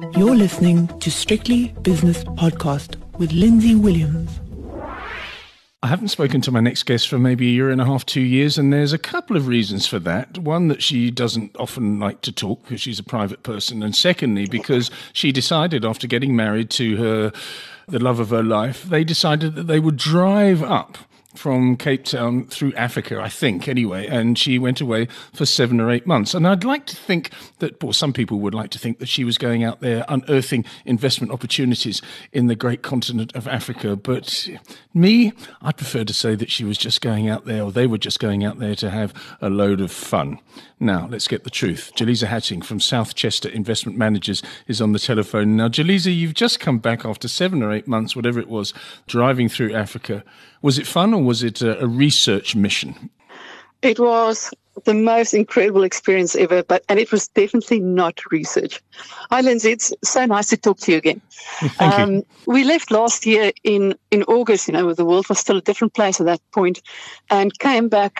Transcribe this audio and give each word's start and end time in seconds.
You're 0.00 0.36
listening 0.36 0.86
to 1.00 1.10
Strictly 1.10 1.74
Business 1.82 2.22
Podcast 2.22 2.96
with 3.18 3.32
Lindsay 3.32 3.74
Williams. 3.74 4.40
I 5.82 5.88
haven't 5.88 6.08
spoken 6.08 6.40
to 6.42 6.52
my 6.52 6.60
next 6.60 6.84
guest 6.84 7.08
for 7.08 7.18
maybe 7.18 7.48
a 7.48 7.52
year 7.52 7.70
and 7.70 7.80
a 7.80 7.84
half, 7.84 8.06
two 8.06 8.20
years, 8.20 8.58
and 8.58 8.72
there's 8.72 8.92
a 8.92 8.98
couple 8.98 9.36
of 9.36 9.48
reasons 9.48 9.86
for 9.86 9.98
that. 10.00 10.38
One, 10.38 10.68
that 10.68 10.82
she 10.82 11.10
doesn't 11.10 11.56
often 11.56 11.98
like 11.98 12.20
to 12.22 12.32
talk 12.32 12.62
because 12.62 12.80
she's 12.80 13.00
a 13.00 13.04
private 13.04 13.42
person, 13.42 13.82
and 13.82 13.94
secondly, 13.94 14.46
because 14.46 14.90
she 15.12 15.32
decided 15.32 15.84
after 15.84 16.06
getting 16.06 16.36
married 16.36 16.70
to 16.70 16.96
her, 16.96 17.32
the 17.88 17.98
love 17.98 18.20
of 18.20 18.30
her 18.30 18.42
life, 18.42 18.84
they 18.84 19.02
decided 19.02 19.56
that 19.56 19.66
they 19.66 19.80
would 19.80 19.96
drive 19.96 20.62
up 20.62 20.98
from 21.38 21.76
Cape 21.76 22.04
Town 22.04 22.46
through 22.46 22.74
Africa, 22.74 23.20
I 23.20 23.28
think, 23.28 23.68
anyway, 23.68 24.06
and 24.08 24.36
she 24.36 24.58
went 24.58 24.80
away 24.80 25.06
for 25.32 25.46
seven 25.46 25.80
or 25.80 25.90
eight 25.90 26.06
months. 26.06 26.34
And 26.34 26.46
I'd 26.46 26.64
like 26.64 26.84
to 26.86 26.96
think 26.96 27.30
that, 27.60 27.82
or 27.82 27.94
some 27.94 28.12
people 28.12 28.40
would 28.40 28.54
like 28.54 28.70
to 28.70 28.78
think 28.78 28.98
that 28.98 29.08
she 29.08 29.22
was 29.22 29.38
going 29.38 29.62
out 29.62 29.80
there 29.80 30.04
unearthing 30.08 30.64
investment 30.84 31.32
opportunities 31.32 32.02
in 32.32 32.48
the 32.48 32.56
great 32.56 32.82
continent 32.82 33.34
of 33.36 33.46
Africa. 33.46 33.94
But 33.94 34.48
me, 34.92 35.32
I'd 35.62 35.76
prefer 35.76 36.04
to 36.04 36.12
say 36.12 36.34
that 36.34 36.50
she 36.50 36.64
was 36.64 36.76
just 36.76 37.00
going 37.00 37.28
out 37.28 37.44
there, 37.44 37.62
or 37.62 37.70
they 37.70 37.86
were 37.86 37.98
just 37.98 38.18
going 38.18 38.44
out 38.44 38.58
there 38.58 38.74
to 38.74 38.90
have 38.90 39.14
a 39.40 39.48
load 39.48 39.80
of 39.80 39.92
fun. 39.92 40.40
Now, 40.80 41.08
let's 41.10 41.26
get 41.26 41.42
the 41.44 41.50
truth. 41.50 41.92
Jaliza 41.96 42.28
Hattingh 42.28 42.64
from 42.64 42.78
South 42.78 43.14
Chester 43.14 43.48
Investment 43.48 43.98
Managers 43.98 44.42
is 44.68 44.80
on 44.80 44.92
the 44.92 45.00
telephone. 45.00 45.56
Now, 45.56 45.68
Jaliza, 45.68 46.14
you've 46.14 46.34
just 46.34 46.60
come 46.60 46.78
back 46.78 47.04
after 47.04 47.26
seven 47.26 47.62
or 47.62 47.72
eight 47.72 47.88
months, 47.88 48.14
whatever 48.14 48.38
it 48.38 48.48
was, 48.48 48.72
driving 49.08 49.48
through 49.48 49.74
Africa. 49.74 50.22
Was 50.62 50.78
it 50.78 50.86
fun 50.86 51.14
or 51.14 51.22
was 51.28 51.42
it 51.42 51.60
a, 51.60 51.78
a 51.84 51.86
research 51.86 52.56
mission? 52.56 53.10
It 53.82 54.00
was 54.00 54.50
the 54.84 54.94
most 54.94 55.34
incredible 55.34 55.82
experience 55.82 56.34
ever, 56.34 56.62
but 56.62 56.82
and 56.88 56.98
it 56.98 57.12
was 57.12 57.28
definitely 57.28 57.80
not 57.80 58.18
research. 58.32 58.82
Hi, 59.30 59.42
Lindsay. 59.42 59.72
It's 59.72 59.92
so 60.02 60.24
nice 60.24 60.48
to 60.48 60.56
talk 60.56 60.78
to 60.78 60.92
you 60.92 60.98
again. 60.98 61.20
Thank 61.60 61.98
um, 61.98 62.14
you. 62.14 62.26
We 62.46 62.64
left 62.64 62.90
last 62.90 63.26
year 63.26 63.52
in 63.62 63.94
in 64.10 64.22
August. 64.22 64.68
You 64.68 64.72
know, 64.72 64.94
the 64.94 65.04
world 65.04 65.28
was 65.28 65.38
still 65.38 65.58
a 65.58 65.60
different 65.68 65.92
place 65.92 66.18
at 66.18 66.26
that 66.26 66.40
point, 66.52 66.80
and 67.28 67.56
came 67.58 67.88
back 67.90 68.14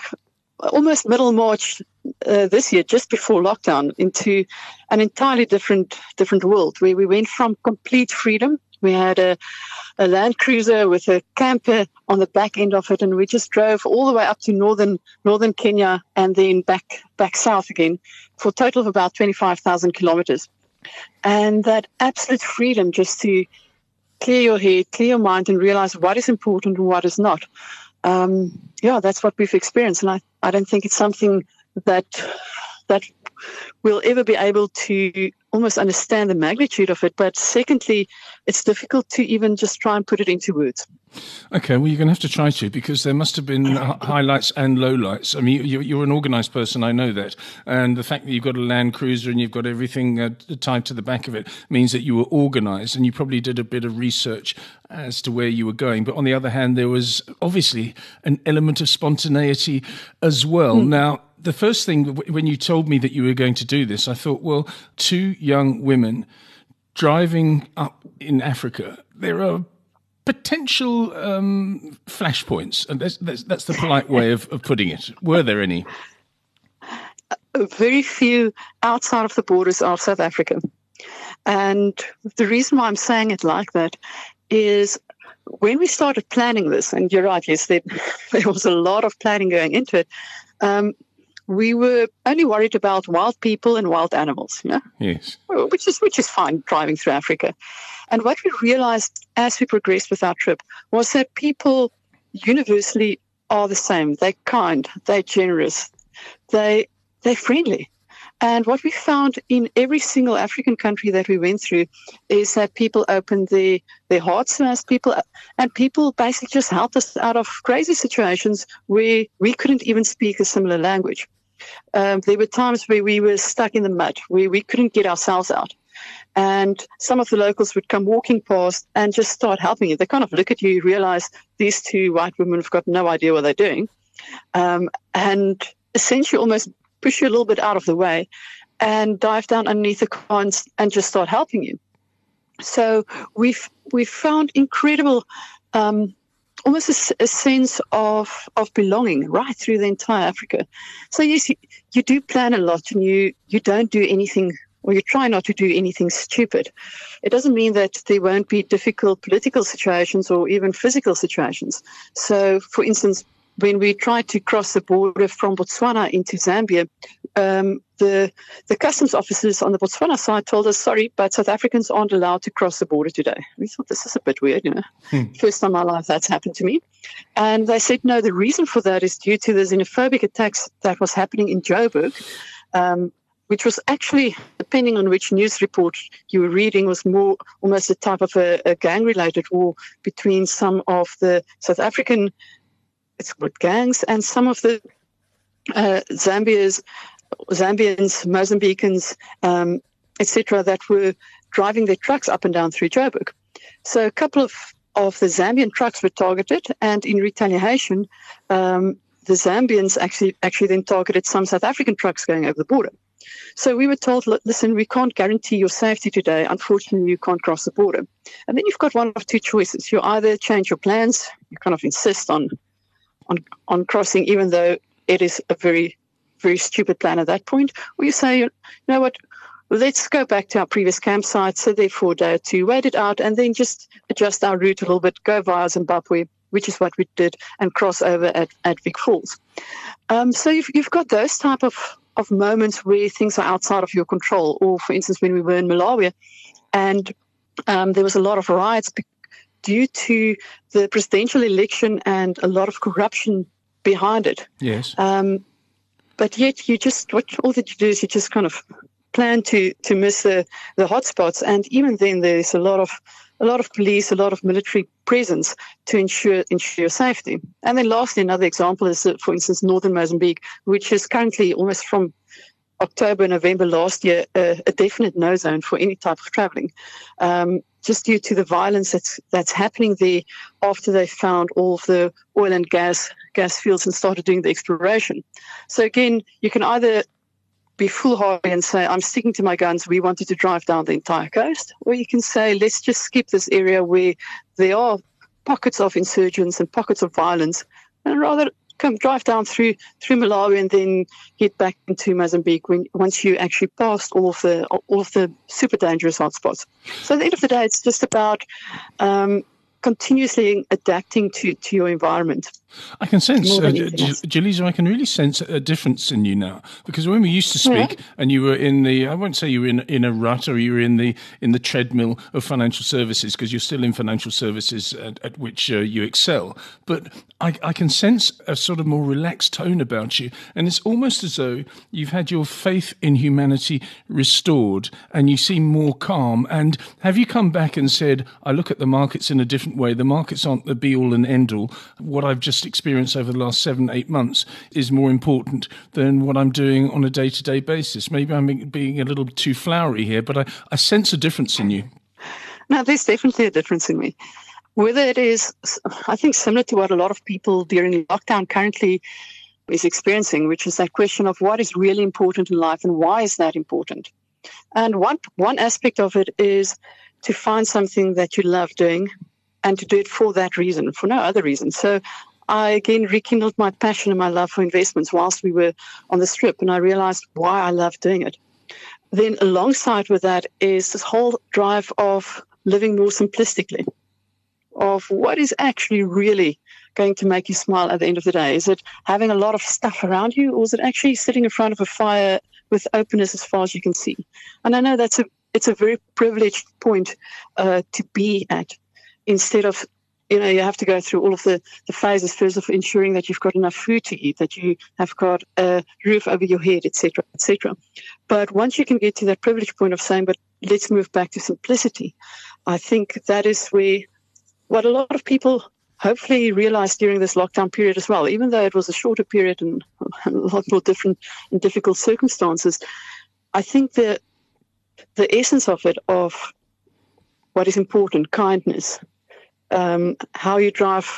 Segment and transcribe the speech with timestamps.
[0.60, 1.80] almost middle March
[2.26, 4.44] uh, this year, just before lockdown, into
[4.90, 8.58] an entirely different different world where we went from complete freedom.
[8.80, 9.36] We had a
[9.98, 13.50] a Land Cruiser with a camper on the back end of it, and we just
[13.50, 17.98] drove all the way up to northern northern Kenya and then back back south again
[18.36, 20.48] for a total of about twenty five thousand kilometers.
[21.24, 23.44] And that absolute freedom just to
[24.20, 27.44] clear your head, clear your mind, and realize what is important and what is not.
[28.04, 31.44] Um, yeah, that's what we've experienced, and I, I don't think it's something
[31.84, 32.06] that
[32.86, 33.02] that
[33.82, 37.14] we'll ever be able to almost understand the magnitude of it.
[37.16, 38.08] But secondly,
[38.46, 40.86] it's difficult to even just try and put it into words.
[41.52, 44.50] Okay, well, you're going to have to try to because there must have been highlights
[44.52, 45.34] and lowlights.
[45.36, 47.34] I mean, you're an organised person, I know that.
[47.64, 50.30] And the fact that you've got a Land Cruiser and you've got everything uh,
[50.60, 53.58] tied to the back of it means that you were organised and you probably did
[53.58, 54.54] a bit of research
[54.90, 56.04] as to where you were going.
[56.04, 59.82] But on the other hand, there was obviously an element of spontaneity
[60.22, 60.76] as well.
[60.76, 60.88] Mm.
[60.88, 64.08] Now, the first thing when you told me that you were going to do this,
[64.08, 66.26] I thought, well, two young women
[66.94, 69.64] driving up in Africa, there are
[70.24, 75.10] potential um, flashpoints, and that's, that's, that's the polite way of, of putting it.
[75.22, 75.86] Were there any?
[77.54, 80.60] Uh, very few outside of the borders of South Africa.
[81.46, 81.98] And
[82.36, 83.96] the reason why I'm saying it like that
[84.50, 84.98] is
[85.60, 87.80] when we started planning this, and you're right, yes, there,
[88.32, 90.08] there was a lot of planning going into it.
[90.60, 90.94] Um,
[91.48, 94.82] we were only worried about wild people and wild animals, you know?
[95.00, 95.38] Yes.
[95.48, 97.54] Which is which is fine driving through Africa.
[98.10, 101.90] And what we realized as we progressed with our trip was that people
[102.32, 103.18] universally
[103.50, 104.14] are the same.
[104.14, 105.90] They're kind, they're generous,
[106.50, 106.86] they
[107.22, 107.90] they're friendly.
[108.40, 111.86] And what we found in every single African country that we went through
[112.28, 115.16] is that people opened their, their hearts to us, people,
[115.56, 120.38] and people basically just helped us out of crazy situations where we couldn't even speak
[120.38, 121.26] a similar language.
[121.94, 125.06] Um, there were times where we were stuck in the mud, where we couldn't get
[125.06, 125.74] ourselves out.
[126.36, 129.96] And some of the locals would come walking past and just start helping you.
[129.96, 133.32] They kind of look at you, realize these two white women have got no idea
[133.32, 133.88] what they're doing,
[134.54, 135.62] um, and
[135.94, 136.68] essentially almost
[137.00, 138.28] push you a little bit out of the way
[138.80, 141.78] and dive down underneath the cons and just start helping you.
[142.60, 143.04] So
[143.36, 145.24] we've we've found incredible
[145.72, 146.14] um,
[146.64, 150.66] almost a, a, sense of of belonging right through the entire Africa.
[151.10, 151.56] So yes, you,
[151.92, 155.44] you do plan a lot, and you you don't do anything, or you try not
[155.44, 156.70] to do anything stupid.
[157.22, 161.82] It doesn't mean that there won't be difficult political situations or even physical situations.
[162.14, 163.24] So, for instance,
[163.58, 166.88] when we tried to cross the border from Botswana into Zambia,
[167.36, 168.32] um, the
[168.68, 172.42] the customs officers on the Botswana side told us, "Sorry, but South Africans aren't allowed
[172.42, 174.82] to cross the border today." We thought this is a bit weird, you know.
[175.10, 175.32] Hmm.
[175.32, 176.80] First time in my life that's happened to me,
[177.36, 181.00] and they said, "No, the reason for that is due to the xenophobic attacks that
[181.00, 182.12] was happening in Joburg."
[182.74, 183.12] Um,
[183.48, 185.96] which was actually, depending on which news report
[186.28, 190.82] you were reading, was more almost a type of a, a gang-related war between some
[190.86, 192.30] of the South African
[193.18, 194.80] it's called gangs, and some of the
[195.74, 196.82] uh, Zambia's
[197.50, 199.80] Zambians, Mozambicans, um,
[200.20, 201.14] etc., that were
[201.50, 203.30] driving their trucks up and down through Joburg.
[203.84, 204.52] So a couple of,
[204.94, 208.06] of the Zambian trucks were targeted, and in retaliation,
[208.50, 212.90] um, the Zambians actually actually then targeted some South African trucks going over the border.
[213.56, 216.46] So we were told, listen, we can't guarantee your safety today.
[216.46, 218.06] Unfortunately, you can't cross the border.
[218.46, 219.92] And then you've got one of two choices.
[219.92, 222.48] You either change your plans, you kind of insist on
[223.28, 223.38] on,
[223.68, 224.76] on crossing, even though
[225.06, 225.96] it is a very,
[226.40, 227.72] very stupid plan at that point.
[227.96, 228.50] Or you say, you
[228.88, 229.16] know what,
[229.70, 232.94] let's go back to our previous campsite, so there for a day two, wait it
[232.94, 236.80] out, and then just adjust our route a little bit, go via Zimbabwe, which is
[236.80, 239.38] what we did, and cross over at, at Vic Falls.
[240.08, 241.74] Um, so you've, you've got those type of,
[242.16, 244.56] of moments where things are outside of your control.
[244.62, 246.12] Or, for instance, when we were in Malawi,
[246.72, 247.12] and
[247.66, 248.90] um, there was a lot of riots
[249.68, 250.34] due to
[250.70, 253.44] the presidential election and a lot of corruption
[253.82, 254.48] behind it.
[254.60, 254.94] Yes.
[254.96, 255.44] Um,
[256.16, 258.64] but yet, you just what all that you do is you just kind of
[259.12, 262.90] plan to to miss the the hotspots, and even then, there's a lot of
[263.40, 265.54] a lot of police, a lot of military presence
[265.84, 267.40] to ensure ensure safety.
[267.62, 271.86] And then, lastly, another example is, uh, for instance, northern Mozambique, which is currently almost
[271.86, 272.12] from
[272.80, 276.72] October, November last year, uh, a definite no zone for any type of traveling,
[277.20, 280.22] um, just due to the violence that's that's happening there
[280.62, 284.50] after they found all of the oil and gas gas fields and started doing the
[284.50, 285.22] exploration.
[285.68, 287.02] So again, you can either
[287.76, 290.92] be foolhardy and say, I'm sticking to my guns, we wanted to drive down the
[290.92, 294.14] entire coast, or you can say, let's just skip this area where
[294.56, 294.98] there are
[295.44, 297.64] pockets of insurgents and pockets of violence,
[298.04, 301.06] and rather come drive down through through Malawi and then
[301.38, 305.30] get back into Mozambique when once you actually passed all of the all of the
[305.48, 306.66] super dangerous hotspots.
[307.02, 308.42] So at the end of the day, it's just about
[308.98, 309.42] um,
[309.82, 312.50] continuously adapting to, to your environment.
[313.00, 317.22] I can sense, uh, I can really sense a difference in you now because when
[317.22, 318.06] we used to speak yeah.
[318.18, 320.58] and you were in the, I won't say you were in, in a rut or
[320.58, 324.30] you were in the in the treadmill of financial services because you're still in financial
[324.30, 326.56] services at, at which uh, you excel,
[326.86, 330.30] but I, I can sense a sort of more relaxed tone about you.
[330.56, 335.64] And it's almost as though you've had your faith in humanity restored and you seem
[335.64, 336.46] more calm.
[336.50, 339.78] And have you come back and said, I look at the markets in a different
[339.78, 339.94] way?
[339.94, 341.70] The markets aren't the be all and end all.
[341.98, 346.36] What I've just experience over the last seven, eight months is more important than what
[346.36, 348.10] I'm doing on a day to day basis.
[348.10, 351.70] Maybe I'm being a little too flowery here, but I, I sense a difference in
[351.70, 351.84] you.
[352.68, 354.16] No, there's definitely a difference in me.
[354.74, 355.52] Whether it is,
[356.06, 359.02] I think, similar to what a lot of people during lockdown currently
[359.68, 363.22] is experiencing, which is that question of what is really important in life and why
[363.22, 364.10] is that important.
[364.74, 366.76] And one one aspect of it is
[367.22, 369.08] to find something that you love doing
[369.64, 371.70] and to do it for that reason, for no other reason.
[371.70, 372.00] So
[372.48, 375.74] I again rekindled my passion and my love for investments whilst we were
[376.10, 378.36] on the strip, and I realized why I love doing it.
[379.10, 383.86] Then, alongside with that, is this whole drive of living more simplistically,
[384.76, 386.58] of what is actually really
[386.94, 388.56] going to make you smile at the end of the day.
[388.56, 391.50] Is it having a lot of stuff around you, or is it actually sitting in
[391.50, 392.40] front of a fire
[392.70, 394.16] with openness as far as you can see?
[394.64, 395.24] And I know that's a
[395.54, 397.16] it's a very privileged point
[397.56, 398.76] uh, to be at,
[399.26, 399.84] instead of
[400.28, 403.14] you know, you have to go through all of the, the phases first of ensuring
[403.14, 406.60] that you've got enough food to eat, that you have got a roof over your
[406.60, 407.74] head, etc., etc.
[408.28, 411.30] But once you can get to that privileged point of saying, but let's move back
[411.30, 412.14] to simplicity,
[412.66, 414.00] I think that is where
[414.66, 415.64] what a lot of people
[415.96, 419.62] hopefully realized during this lockdown period as well, even though it was a shorter period
[419.62, 419.84] and
[420.26, 421.18] a lot more different
[421.50, 422.78] and difficult circumstances,
[423.54, 424.20] I think the
[425.14, 426.52] the essence of it of
[427.52, 429.00] what is important, kindness,
[429.70, 431.08] um, how you drive.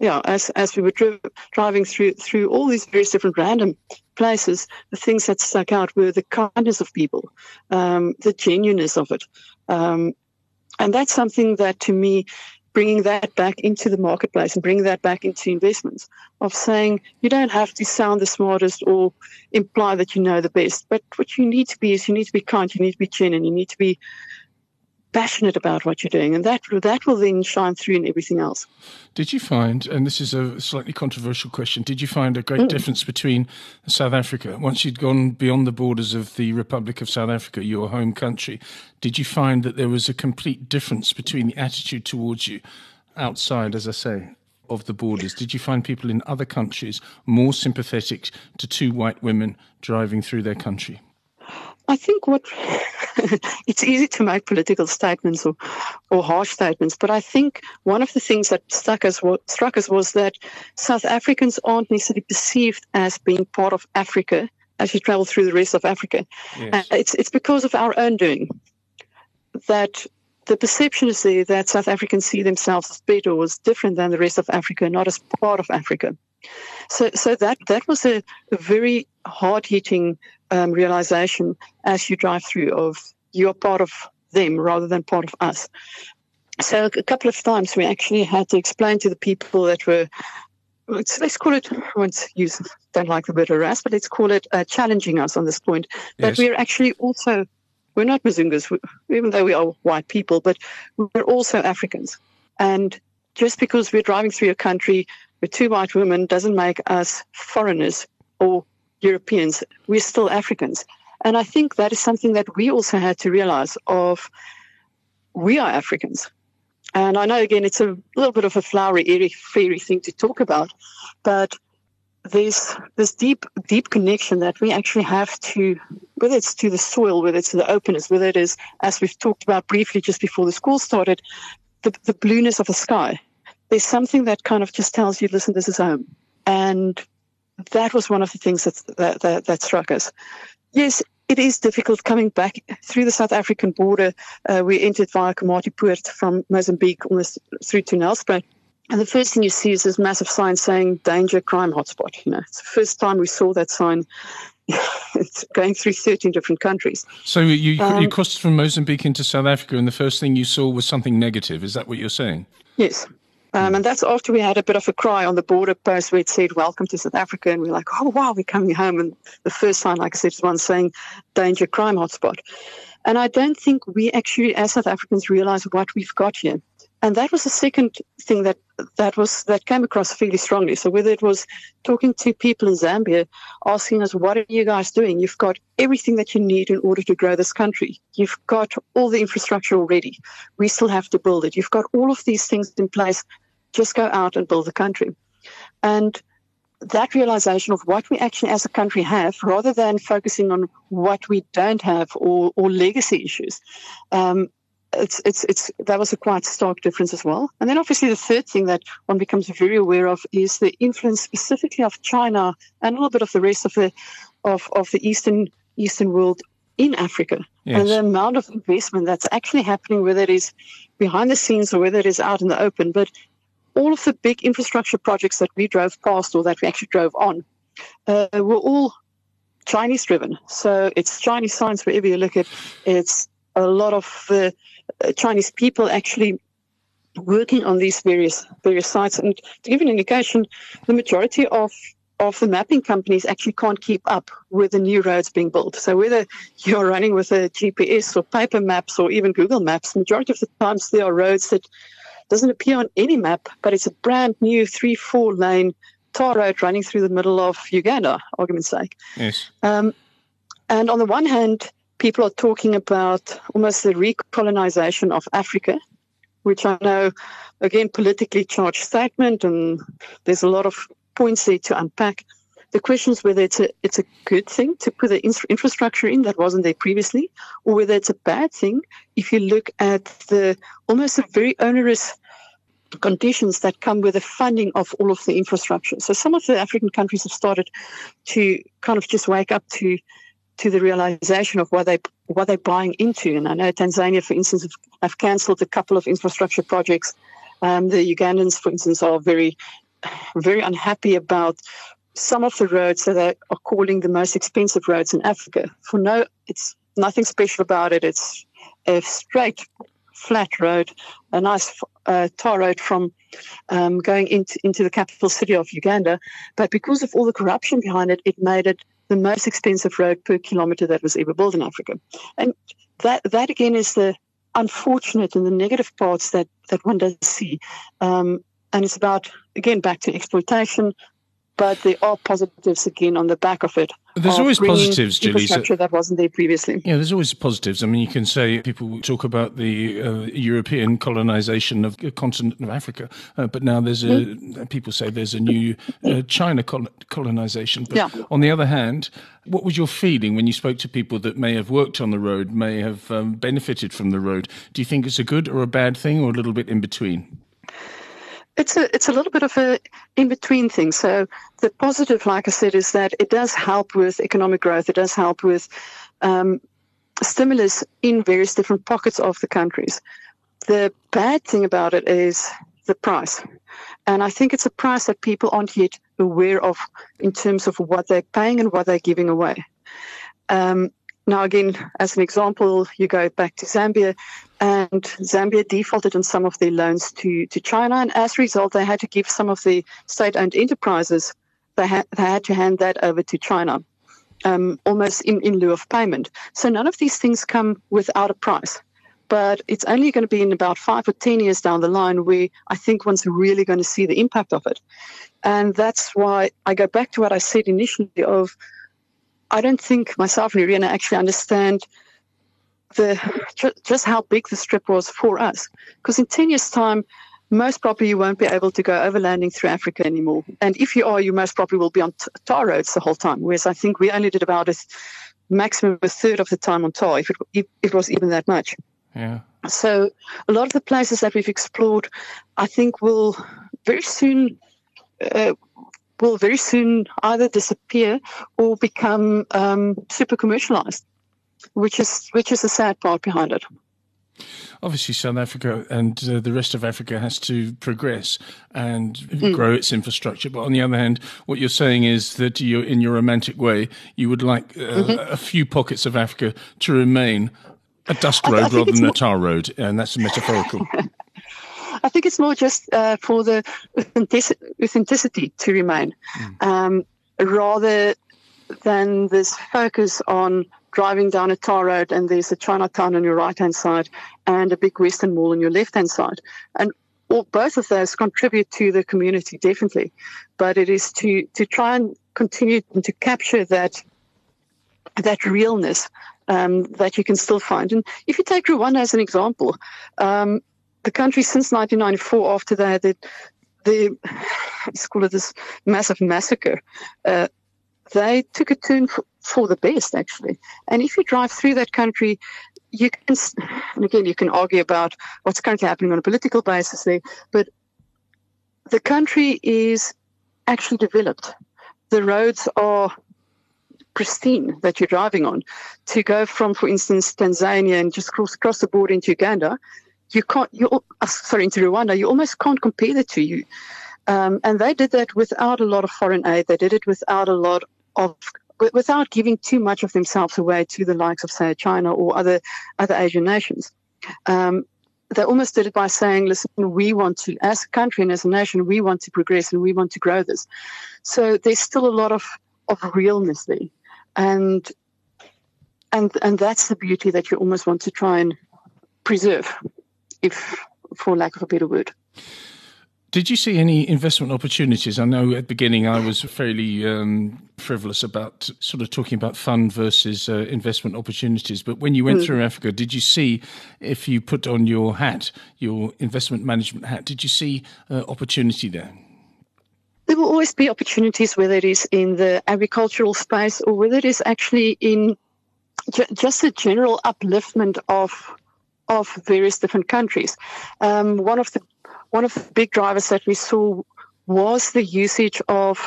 [0.00, 1.20] Yeah, as as we were dri-
[1.52, 3.76] driving through through all these various different random
[4.16, 7.28] places, the things that stuck out were the kindness of people,
[7.70, 9.24] um, the genuineness of it,
[9.68, 10.14] um,
[10.78, 12.24] and that's something that to me
[12.72, 16.08] bringing that back into the marketplace and bringing that back into investments
[16.40, 19.12] of saying you don't have to sound the smartest or
[19.52, 22.24] imply that you know the best but what you need to be is you need
[22.24, 23.98] to be kind you need to be genuine you need to be
[25.12, 28.66] passionate about what you're doing, and that that will then shine through in everything else.
[29.14, 32.62] Did you find, and this is a slightly controversial question, did you find a great
[32.62, 32.68] mm.
[32.68, 33.48] difference between
[33.86, 37.88] South Africa once you'd gone beyond the borders of the Republic of South Africa, your
[37.88, 38.60] home country?
[39.00, 42.60] Did you find that there was a complete difference between the attitude towards you
[43.16, 44.30] outside, as I say,
[44.68, 45.34] of the borders?
[45.34, 50.42] Did you find people in other countries more sympathetic to two white women driving through
[50.42, 51.00] their country?
[51.90, 52.42] I think what
[53.66, 55.56] it's easy to make political statements or,
[56.10, 59.88] or harsh statements, but I think one of the things that struck us, struck us
[59.88, 60.34] was that
[60.76, 65.52] South Africans aren't necessarily perceived as being part of Africa as you travel through the
[65.52, 66.24] rest of Africa.
[66.56, 66.74] Yes.
[66.90, 68.48] Uh, it's, it's because of our own doing
[69.66, 70.06] that
[70.46, 74.10] the perception is there that South Africans see themselves as better or as different than
[74.10, 76.16] the rest of Africa, not as part of Africa.
[76.88, 80.18] So, so that that was a, a very hard hitting
[80.50, 82.96] um, realization as you drive through of
[83.32, 83.90] you're part of
[84.32, 85.68] them rather than part of us.
[86.60, 90.08] So a couple of times we actually had to explain to the people that were
[90.88, 92.60] let's, let's call it, I won't use,
[92.92, 95.86] don't like the word harass, but let's call it uh, challenging us on this point,
[96.18, 96.38] that yes.
[96.38, 97.46] we're actually also
[97.94, 98.76] we're not Mzungas,
[99.08, 100.56] even though we are white people, but
[100.96, 102.18] we're also Africans.
[102.58, 102.98] And
[103.34, 105.06] just because we're driving through a country
[105.40, 108.06] with two white women doesn't make us foreigners
[108.38, 108.64] or
[109.00, 109.64] Europeans.
[109.86, 110.84] We're still Africans.
[111.24, 114.30] And I think that is something that we also had to realize of
[115.34, 116.30] we are Africans.
[116.94, 120.12] And I know again it's a little bit of a flowery, airy, fairy thing to
[120.12, 120.72] talk about,
[121.22, 121.54] but
[122.24, 125.78] there's this deep, deep connection that we actually have to,
[126.16, 129.18] whether it's to the soil, whether it's to the openness, whether it is, as we've
[129.18, 131.22] talked about briefly just before the school started,
[131.82, 133.18] the, the blueness of the sky.
[133.70, 136.04] There's something that kind of just tells you, listen, this is home.
[136.46, 137.00] And
[137.70, 140.12] that was one of the things that, that, that, that struck us.
[140.72, 144.12] Yes, it is difficult coming back through the South African border.
[144.48, 148.42] Uh, we entered via Komatipoort from Mozambique almost through to Nelspruit.
[148.90, 152.26] And the first thing you see is this massive sign saying danger crime hotspot.
[152.26, 154.04] You know, it's the first time we saw that sign.
[155.14, 157.06] it's going through 13 different countries.
[157.24, 160.44] So you, um, you crossed from Mozambique into South Africa, and the first thing you
[160.44, 161.62] saw was something negative.
[161.62, 162.46] Is that what you're saying?
[162.76, 163.06] Yes.
[163.52, 166.12] Um, and that's after we had a bit of a cry on the border post
[166.12, 167.50] where it said, Welcome to South Africa.
[167.50, 169.00] And we're like, Oh, wow, we're coming home.
[169.00, 170.92] And the first sign, like I said, is one saying,
[171.34, 172.36] Danger, crime hotspot.
[173.04, 176.60] And I don't think we actually, as South Africans, realize what we've got here
[177.02, 178.58] and that was the second thing that
[178.96, 180.74] that was that came across fairly strongly.
[180.74, 181.46] So whether it was
[181.84, 183.26] talking to people in Zambia,
[183.66, 185.20] asking us, "What are you guys doing?
[185.20, 188.00] You've got everything that you need in order to grow this country.
[188.14, 190.18] You've got all the infrastructure already.
[190.58, 191.56] We still have to build it.
[191.56, 193.24] You've got all of these things in place.
[193.72, 195.16] Just go out and build the country."
[195.82, 196.20] And
[196.80, 201.28] that realization of what we actually as a country have, rather than focusing on what
[201.28, 203.60] we don't have or, or legacy issues,
[204.12, 204.48] um,
[204.92, 207.50] it's it's it's that was a quite stark difference as well.
[207.60, 211.20] And then obviously the third thing that one becomes very aware of is the influence
[211.20, 213.92] specifically of China and a little bit of the rest of the
[214.44, 216.40] of of the eastern eastern world
[216.76, 217.78] in Africa yes.
[217.78, 220.52] and the amount of investment that's actually happening, whether it is
[220.98, 222.90] behind the scenes or whether it is out in the open.
[222.90, 223.10] But
[223.74, 227.14] all of the big infrastructure projects that we drove past or that we actually drove
[227.14, 227.44] on
[228.06, 228.94] uh, were all
[229.66, 230.38] Chinese driven.
[230.48, 232.46] So it's Chinese science wherever you look at.
[232.84, 233.28] It's
[233.60, 234.50] a lot of uh,
[235.16, 236.40] Chinese people actually
[237.16, 239.18] working on these various various sites.
[239.18, 240.46] And to give an indication,
[240.86, 241.72] the majority of
[242.20, 245.74] of the mapping companies actually can't keep up with the new roads being built.
[245.74, 246.26] So whether
[246.58, 250.48] you're running with a GPS or paper maps or even Google Maps, majority of the
[250.60, 251.66] times there are roads that
[252.28, 255.74] doesn't appear on any map, but it's a brand new three, four lane
[256.12, 258.96] tar road running through the middle of Uganda, argument's sake.
[259.16, 259.50] Yes.
[259.62, 259.94] Um,
[260.68, 265.78] and on the one hand, people are talking about almost the recolonization of Africa,
[266.42, 267.12] which I know,
[267.60, 269.80] again, politically charged statement, and
[270.24, 270.74] there's a lot of
[271.14, 272.24] points there to unpack.
[272.72, 276.22] The question is whether it's a it's a good thing to put the infrastructure in
[276.22, 277.30] that wasn't there previously,
[277.64, 278.80] or whether it's a bad thing
[279.16, 280.56] if you look at the
[280.88, 282.14] almost a very onerous
[283.00, 285.96] conditions that come with the funding of all of the infrastructure.
[286.00, 287.68] So some of the African countries have started
[288.26, 289.98] to kind of just wake up to
[290.60, 293.36] to the realization of what they what they're buying into.
[293.36, 294.66] And I know Tanzania, for instance,
[295.02, 297.14] have, cancelled a couple of infrastructure projects.
[297.62, 299.56] Um, the Ugandans, for instance, are very
[300.36, 301.58] very unhappy about
[302.14, 305.70] some of the roads that they are calling the most expensive roads in Africa.
[305.82, 308.04] For no, it's nothing special about it.
[308.04, 308.44] It's
[308.86, 309.66] a straight,
[310.14, 310.90] flat road,
[311.32, 311.72] a nice
[312.06, 313.12] uh, tar road from
[313.68, 316.18] um, going into, into the capital city of Uganda.
[316.56, 320.24] But because of all the corruption behind it, it made it the most expensive road
[320.24, 322.00] per kilometer that was ever built in Africa.
[322.38, 322.54] And
[323.00, 324.14] that, that again is the
[324.54, 327.58] unfortunate and the negative parts that, that one does see.
[328.00, 330.94] Um, and it's about, again, back to exploitation,
[331.60, 333.92] but there are positives again on the back of it.
[334.16, 335.42] There's always positives, Julie.
[335.42, 336.80] Infrastructure that wasn't there previously.
[336.86, 337.82] Yeah, there's always positives.
[337.82, 342.58] I mean, you can say people talk about the uh, European colonization of the continent
[342.62, 344.64] of Africa, uh, but now there's a mm-hmm.
[344.64, 347.84] people say there's a new uh, China col- colonization.
[347.84, 348.08] But yeah.
[348.30, 349.10] on the other hand,
[349.44, 352.18] what was your feeling when you spoke to people that may have worked on the
[352.18, 354.48] road, may have um, benefited from the road?
[354.72, 356.80] Do you think it's a good or a bad thing, or a little bit in
[356.80, 357.38] between?
[358.60, 359.78] It's a it's a little bit of a
[360.16, 360.92] in between thing.
[360.92, 361.26] So
[361.62, 364.90] the positive, like I said, is that it does help with economic growth.
[364.90, 365.66] It does help with
[366.20, 366.60] um,
[367.22, 370.02] stimulus in various different pockets of the countries.
[370.66, 372.50] The bad thing about it is
[372.84, 373.42] the price,
[374.06, 376.76] and I think it's a price that people aren't yet aware of
[377.18, 379.64] in terms of what they're paying and what they're giving away.
[380.50, 380.90] Um,
[381.26, 384.14] now, again, as an example, you go back to Zambia,
[384.60, 388.72] and Zambia defaulted on some of their loans to, to China, and as a result,
[388.72, 391.34] they had to give some of the state-owned enterprises
[391.76, 393.82] they had, they had to hand that over to China.
[394.44, 396.30] um, almost in, in lieu of payment.
[396.52, 398.80] So none of these things come without a price.
[399.28, 402.24] But it's only going to be in about five or 10 years down the line
[402.24, 404.80] where I think one's really going to see the impact of it.
[405.44, 408.56] And that's why I go back to what I said initially of
[409.52, 411.82] I don't think myself and Irina actually understand
[412.96, 413.18] the
[413.84, 415.68] just how big the strip was for us.
[415.96, 417.04] Because in 10 years' time,
[417.50, 420.44] most probably you won't be able to go overlanding through Africa anymore.
[420.60, 423.40] And if you are, you most probably will be on tar roads the whole time.
[423.40, 424.74] Whereas I think we only did about a
[425.48, 428.46] maximum a third of the time on tar, if it, if it was even that
[428.46, 428.76] much.
[429.14, 429.40] Yeah.
[429.68, 430.10] So
[430.48, 432.08] a lot of the places that we've explored,
[432.56, 433.36] I think, will
[433.84, 434.58] very soon
[435.32, 435.54] uh,
[436.20, 438.20] will very soon either disappear
[438.58, 441.04] or become um, super commercialized,
[441.74, 443.64] which is which is the sad part behind it.
[444.82, 448.38] Obviously, South Africa and uh, the rest of Africa has to progress
[448.74, 449.54] and mm.
[449.54, 450.48] grow its infrastructure.
[450.48, 453.90] But on the other hand, what you're saying is that you, in your romantic way,
[454.16, 455.32] you would like uh, mm-hmm.
[455.32, 457.50] a few pockets of Africa to remain
[458.06, 460.86] a dust road rather than a tar road, and that's metaphorical.
[462.02, 463.62] I think it's more just uh, for the
[464.06, 466.62] authenticity to remain, mm.
[466.66, 467.04] um,
[467.38, 468.14] rather
[468.82, 473.34] than this focus on driving down a tar road and there's a Chinatown on your
[473.34, 474.08] right hand side
[474.46, 476.40] and a big Western Mall on your left hand side.
[476.78, 476.92] And
[477.28, 480.12] all, both of those contribute to the community, definitely.
[480.58, 484.02] But it is to, to try and continue to capture that
[485.16, 486.08] that realness
[486.48, 487.92] um, that you can still find.
[487.92, 489.76] And if you take Rwanda as an example,
[490.18, 490.60] um,
[491.02, 493.16] the country since 1994, after had the,
[493.84, 494.16] the
[494.86, 495.52] let's call it this
[495.86, 496.82] massive massacre,
[497.24, 497.48] uh,
[498.12, 500.58] they took a turn for, for, the best, actually.
[500.88, 502.38] And if you drive through that country,
[502.90, 503.36] you can,
[503.94, 507.20] and again, you can argue about what's currently happening on a political basis there,
[507.50, 507.68] but
[508.90, 510.14] the country is
[510.66, 511.52] actually developed.
[512.10, 513.14] The roads are
[514.14, 515.62] pristine that you're driving on.
[516.06, 519.78] To go from, for instance, Tanzania and just cross, cross the border into Uganda,
[520.32, 520.88] you can't, you,
[521.20, 523.42] uh, sorry, into Rwanda, you almost can't compare the two.
[523.42, 523.64] You,
[524.26, 526.66] um, and they did that without a lot of foreign aid.
[526.66, 527.82] They did it without a lot
[528.16, 528.36] of,
[528.92, 532.60] without giving too much of themselves away to the likes of, say, China or other
[532.98, 533.92] other Asian nations.
[534.46, 534.84] Um,
[535.34, 538.44] they almost did it by saying, listen, we want to, as a country and as
[538.44, 540.66] a nation, we want to progress and we want to grow this.
[541.22, 542.44] So there's still a lot of,
[542.88, 543.78] of realness there.
[544.34, 544.90] And
[546.12, 548.56] and and that's the beauty that you almost want to try and
[549.24, 549.72] preserve
[550.42, 550.76] if
[551.16, 552.12] for lack of a better word.
[553.30, 555.20] Did you see any investment opportunities?
[555.20, 559.56] I know at the beginning I was fairly um, frivolous about sort of talking about
[559.56, 561.80] fund versus uh, investment opportunities.
[561.80, 562.46] But when you went mm.
[562.46, 563.62] through Africa, did you see,
[564.00, 568.88] if you put on your hat, your investment management hat, did you see uh, opportunity
[568.88, 569.12] there?
[570.26, 574.24] There will always be opportunities, whether it is in the agricultural space or whether it
[574.24, 575.36] is actually in
[576.12, 578.56] ju- just a general upliftment of
[579.08, 580.56] of various different countries.
[581.00, 581.82] Um, one of the
[582.30, 584.02] one of the big drivers that we saw
[584.46, 586.00] was the usage of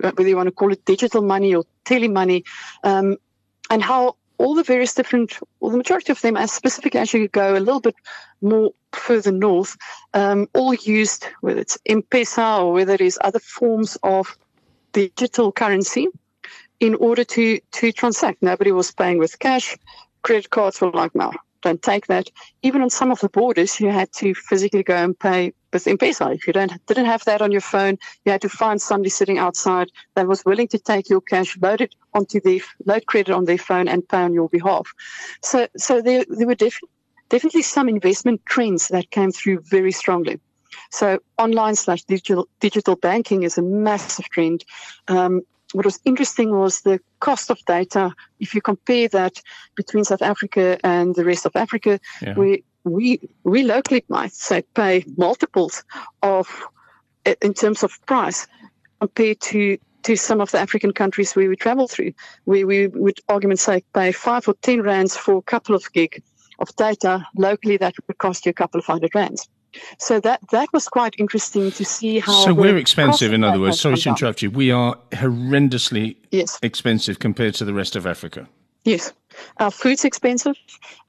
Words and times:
whether 0.00 0.26
you 0.26 0.36
want 0.36 0.48
to 0.48 0.52
call 0.52 0.72
it 0.72 0.84
digital 0.84 1.22
money 1.22 1.54
or 1.54 1.64
tele 1.84 2.08
money, 2.08 2.44
um, 2.82 3.16
and 3.70 3.82
how 3.82 4.16
all 4.38 4.54
the 4.54 4.64
various 4.64 4.94
different, 4.94 5.38
well, 5.60 5.70
the 5.70 5.76
majority 5.76 6.10
of 6.10 6.20
them, 6.22 6.36
as 6.36 6.50
specifically 6.50 6.98
as 6.98 7.12
you 7.12 7.28
go 7.28 7.56
a 7.56 7.60
little 7.60 7.80
bit 7.80 7.94
more 8.40 8.72
further 8.92 9.30
north, 9.30 9.76
um, 10.14 10.48
all 10.54 10.74
used 10.74 11.26
whether 11.42 11.60
it's 11.60 11.78
M-Pesa 11.86 12.60
or 12.60 12.72
whether 12.72 12.94
it 12.94 13.00
is 13.02 13.18
other 13.22 13.38
forms 13.38 13.98
of 14.02 14.36
digital 14.92 15.52
currency 15.52 16.08
in 16.80 16.94
order 16.96 17.22
to 17.22 17.60
to 17.72 17.92
transact. 17.92 18.42
Nobody 18.42 18.72
was 18.72 18.90
paying 18.90 19.18
with 19.18 19.38
cash. 19.38 19.76
Credit 20.22 20.50
cards 20.50 20.80
were 20.80 20.90
like, 20.90 21.14
no, 21.14 21.32
don't 21.62 21.82
take 21.82 22.06
that. 22.06 22.30
Even 22.62 22.82
on 22.82 22.90
some 22.90 23.10
of 23.10 23.20
the 23.20 23.28
borders, 23.28 23.80
you 23.80 23.90
had 23.90 24.12
to 24.14 24.34
physically 24.34 24.82
go 24.82 24.94
and 24.94 25.18
pay 25.18 25.52
with 25.72 25.86
M-Pesa. 25.86 26.34
If 26.34 26.46
you 26.46 26.52
don't 26.52 26.72
didn't 26.86 27.06
have 27.06 27.24
that 27.24 27.42
on 27.42 27.52
your 27.52 27.60
phone, 27.60 27.98
you 28.24 28.32
had 28.32 28.42
to 28.42 28.48
find 28.48 28.80
somebody 28.80 29.10
sitting 29.10 29.38
outside 29.38 29.88
that 30.14 30.26
was 30.26 30.44
willing 30.44 30.68
to 30.68 30.78
take 30.78 31.08
your 31.08 31.20
cash, 31.20 31.56
load 31.58 31.80
it 31.80 31.94
onto 32.14 32.40
their 32.40 32.60
load 32.86 33.06
credit 33.06 33.34
on 33.34 33.44
their 33.44 33.58
phone, 33.58 33.88
and 33.88 34.08
pay 34.08 34.22
on 34.22 34.34
your 34.34 34.48
behalf. 34.48 34.92
So, 35.42 35.68
so 35.76 36.02
there 36.02 36.24
there 36.28 36.46
were 36.46 36.54
def- 36.54 36.80
definitely 37.28 37.62
some 37.62 37.88
investment 37.88 38.44
trends 38.46 38.88
that 38.88 39.10
came 39.10 39.32
through 39.32 39.60
very 39.62 39.92
strongly. 39.92 40.40
So 40.90 41.18
online 41.38 41.76
slash 41.76 42.02
digital 42.04 42.48
digital 42.60 42.96
banking 42.96 43.42
is 43.42 43.58
a 43.58 43.62
massive 43.62 44.28
trend. 44.30 44.64
Um, 45.08 45.42
what 45.74 45.84
was 45.84 46.00
interesting 46.04 46.50
was 46.50 46.80
the 46.82 47.00
cost 47.20 47.50
of 47.50 47.58
data. 47.66 48.12
If 48.38 48.54
you 48.54 48.60
compare 48.60 49.08
that 49.08 49.40
between 49.74 50.04
South 50.04 50.22
Africa 50.22 50.78
and 50.84 51.14
the 51.14 51.24
rest 51.24 51.46
of 51.46 51.54
Africa, 51.54 52.00
yeah. 52.22 52.34
we 52.34 52.64
we 52.84 53.20
we 53.44 53.62
locally 53.62 54.04
might 54.08 54.32
say 54.32 54.62
pay 54.74 55.04
multiples 55.16 55.84
of 56.22 56.48
in 57.42 57.54
terms 57.54 57.82
of 57.82 57.92
price 58.06 58.46
compared 59.00 59.40
to 59.40 59.78
to 60.02 60.16
some 60.16 60.40
of 60.40 60.50
the 60.50 60.58
African 60.58 60.92
countries 60.92 61.36
where 61.36 61.48
we 61.48 61.56
travel 61.56 61.86
through, 61.86 62.12
where 62.44 62.66
we 62.66 62.86
would 62.88 63.20
argument 63.28 63.60
say 63.60 63.84
pay 63.94 64.12
five 64.12 64.48
or 64.48 64.54
ten 64.62 64.82
rands 64.82 65.16
for 65.16 65.36
a 65.36 65.42
couple 65.42 65.74
of 65.74 65.92
gig 65.92 66.22
of 66.58 66.74
data 66.76 67.26
locally 67.36 67.76
that 67.76 67.94
would 68.06 68.18
cost 68.18 68.46
you 68.46 68.50
a 68.50 68.54
couple 68.54 68.78
of 68.78 68.86
hundred 68.86 69.14
rands. 69.14 69.48
So 69.98 70.20
that 70.20 70.40
that 70.50 70.68
was 70.72 70.88
quite 70.88 71.14
interesting 71.18 71.70
to 71.72 71.84
see 71.84 72.18
how. 72.18 72.32
So 72.44 72.54
we're 72.54 72.76
expensive, 72.76 73.32
in 73.32 73.44
other 73.44 73.60
words. 73.60 73.80
Sorry 73.80 73.96
to 73.96 74.08
interrupt 74.08 74.42
you. 74.42 74.50
We 74.50 74.70
are 74.70 74.96
horrendously 75.12 76.16
yes. 76.30 76.58
expensive 76.62 77.18
compared 77.18 77.54
to 77.56 77.64
the 77.64 77.74
rest 77.74 77.96
of 77.96 78.06
Africa. 78.06 78.48
Yes, 78.84 79.12
our 79.58 79.70
food's 79.70 80.04
expensive, 80.04 80.56